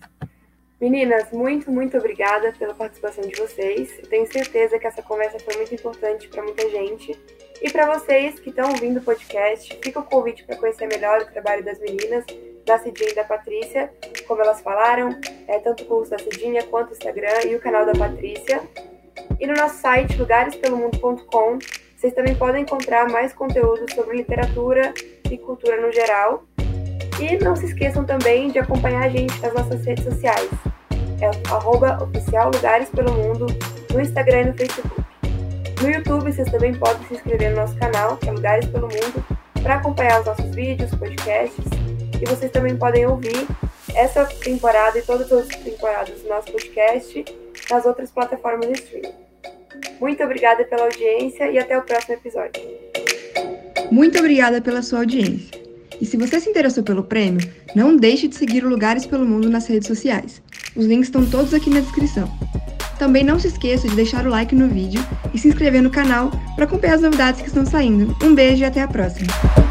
Meninas, 0.80 1.32
muito, 1.32 1.72
muito 1.72 1.98
obrigada 1.98 2.52
pela 2.52 2.72
participação 2.72 3.26
de 3.26 3.34
vocês. 3.34 3.98
Eu 3.98 4.08
tenho 4.08 4.32
certeza 4.32 4.78
que 4.78 4.86
essa 4.86 5.02
conversa 5.02 5.40
foi 5.40 5.56
muito 5.56 5.74
importante 5.74 6.28
para 6.28 6.44
muita 6.44 6.70
gente. 6.70 7.18
E 7.60 7.68
para 7.68 7.98
vocês 7.98 8.38
que 8.38 8.50
estão 8.50 8.70
ouvindo 8.70 8.98
o 8.98 9.02
podcast, 9.02 9.76
fica 9.82 9.98
o 9.98 10.04
convite 10.04 10.44
para 10.44 10.54
conhecer 10.54 10.86
melhor 10.86 11.22
o 11.22 11.26
trabalho 11.26 11.64
das 11.64 11.80
meninas, 11.80 12.24
da 12.64 12.78
Cidinha 12.78 13.10
e 13.10 13.14
da 13.16 13.24
Patrícia, 13.24 13.92
como 14.28 14.40
elas 14.40 14.60
falaram, 14.60 15.18
é, 15.48 15.58
tanto 15.58 15.82
o 15.82 15.86
curso 15.86 16.12
da 16.12 16.18
Cidinha 16.18 16.62
quanto 16.66 16.90
o 16.90 16.92
Instagram 16.92 17.42
e 17.44 17.56
o 17.56 17.60
canal 17.60 17.84
da 17.84 17.92
Patrícia. 17.92 18.62
E 19.38 19.46
no 19.46 19.54
nosso 19.54 19.78
site, 19.78 20.16
lugarespelomundo.com, 20.16 21.58
vocês 21.96 22.12
também 22.14 22.34
podem 22.34 22.62
encontrar 22.62 23.08
mais 23.10 23.32
conteúdo 23.32 23.86
sobre 23.94 24.18
literatura 24.18 24.92
e 25.30 25.38
cultura 25.38 25.80
no 25.80 25.92
geral 25.92 26.44
e 27.20 27.42
não 27.42 27.56
se 27.56 27.66
esqueçam 27.66 28.04
também 28.04 28.50
de 28.50 28.58
acompanhar 28.58 29.04
a 29.04 29.08
gente 29.08 29.38
nas 29.40 29.54
nossas 29.54 29.84
redes 29.84 30.04
sociais. 30.04 30.50
É 31.20 31.30
arroba 31.50 32.02
oficial 32.02 32.50
Lugares 32.54 32.90
pelo 32.90 33.12
Mundo 33.12 33.46
no 33.92 34.00
Instagram 34.00 34.40
e 34.40 34.44
no 34.46 34.54
Facebook. 34.54 35.04
No 35.82 35.90
YouTube 35.90 36.32
vocês 36.32 36.50
também 36.50 36.74
podem 36.74 37.06
se 37.06 37.14
inscrever 37.14 37.50
no 37.50 37.56
nosso 37.56 37.76
canal, 37.76 38.16
que 38.18 38.28
é 38.28 38.32
Lugares 38.32 38.66
pelo 38.66 38.88
Mundo, 38.88 39.24
para 39.62 39.76
acompanhar 39.76 40.20
os 40.20 40.26
nossos 40.26 40.54
vídeos, 40.54 40.94
podcasts. 40.94 41.64
E 42.20 42.24
vocês 42.26 42.50
também 42.50 42.76
podem 42.76 43.06
ouvir 43.06 43.46
essa 43.94 44.26
temporada 44.26 44.98
e 44.98 45.02
todas 45.02 45.32
as 45.32 45.46
temporadas 45.48 46.20
do 46.20 46.28
nosso 46.28 46.52
podcast 46.52 47.24
nas 47.70 47.84
outras 47.86 48.10
plataformas 48.10 48.68
de 48.68 48.74
streaming. 48.74 49.12
Muito 50.00 50.22
obrigada 50.22 50.64
pela 50.64 50.84
audiência 50.84 51.50
e 51.50 51.58
até 51.58 51.78
o 51.78 51.82
próximo 51.82 52.14
episódio. 52.14 52.62
Muito 53.90 54.18
obrigada 54.18 54.60
pela 54.60 54.82
sua 54.82 55.00
audiência. 55.00 55.60
E 56.00 56.04
se 56.04 56.16
você 56.16 56.38
se 56.40 56.50
interessou 56.50 56.82
pelo 56.82 57.04
prêmio, 57.04 57.40
não 57.74 57.96
deixe 57.96 58.28
de 58.28 58.36
seguir 58.36 58.64
o 58.64 58.68
Lugares 58.68 59.06
pelo 59.06 59.24
Mundo 59.24 59.48
nas 59.48 59.66
redes 59.66 59.86
sociais. 59.86 60.42
Os 60.74 60.84
links 60.84 61.08
estão 61.08 61.24
todos 61.28 61.54
aqui 61.54 61.70
na 61.70 61.80
descrição. 61.80 62.30
Também 62.98 63.24
não 63.24 63.38
se 63.38 63.48
esqueça 63.48 63.88
de 63.88 63.96
deixar 63.96 64.26
o 64.26 64.30
like 64.30 64.54
no 64.54 64.68
vídeo 64.68 65.00
e 65.32 65.38
se 65.38 65.48
inscrever 65.48 65.82
no 65.82 65.90
canal 65.90 66.30
para 66.54 66.64
acompanhar 66.64 66.94
as 66.94 67.02
novidades 67.02 67.40
que 67.40 67.48
estão 67.48 67.64
saindo. 67.64 68.14
Um 68.22 68.34
beijo 68.34 68.62
e 68.62 68.64
até 68.64 68.80
a 68.82 68.88
próxima! 68.88 69.65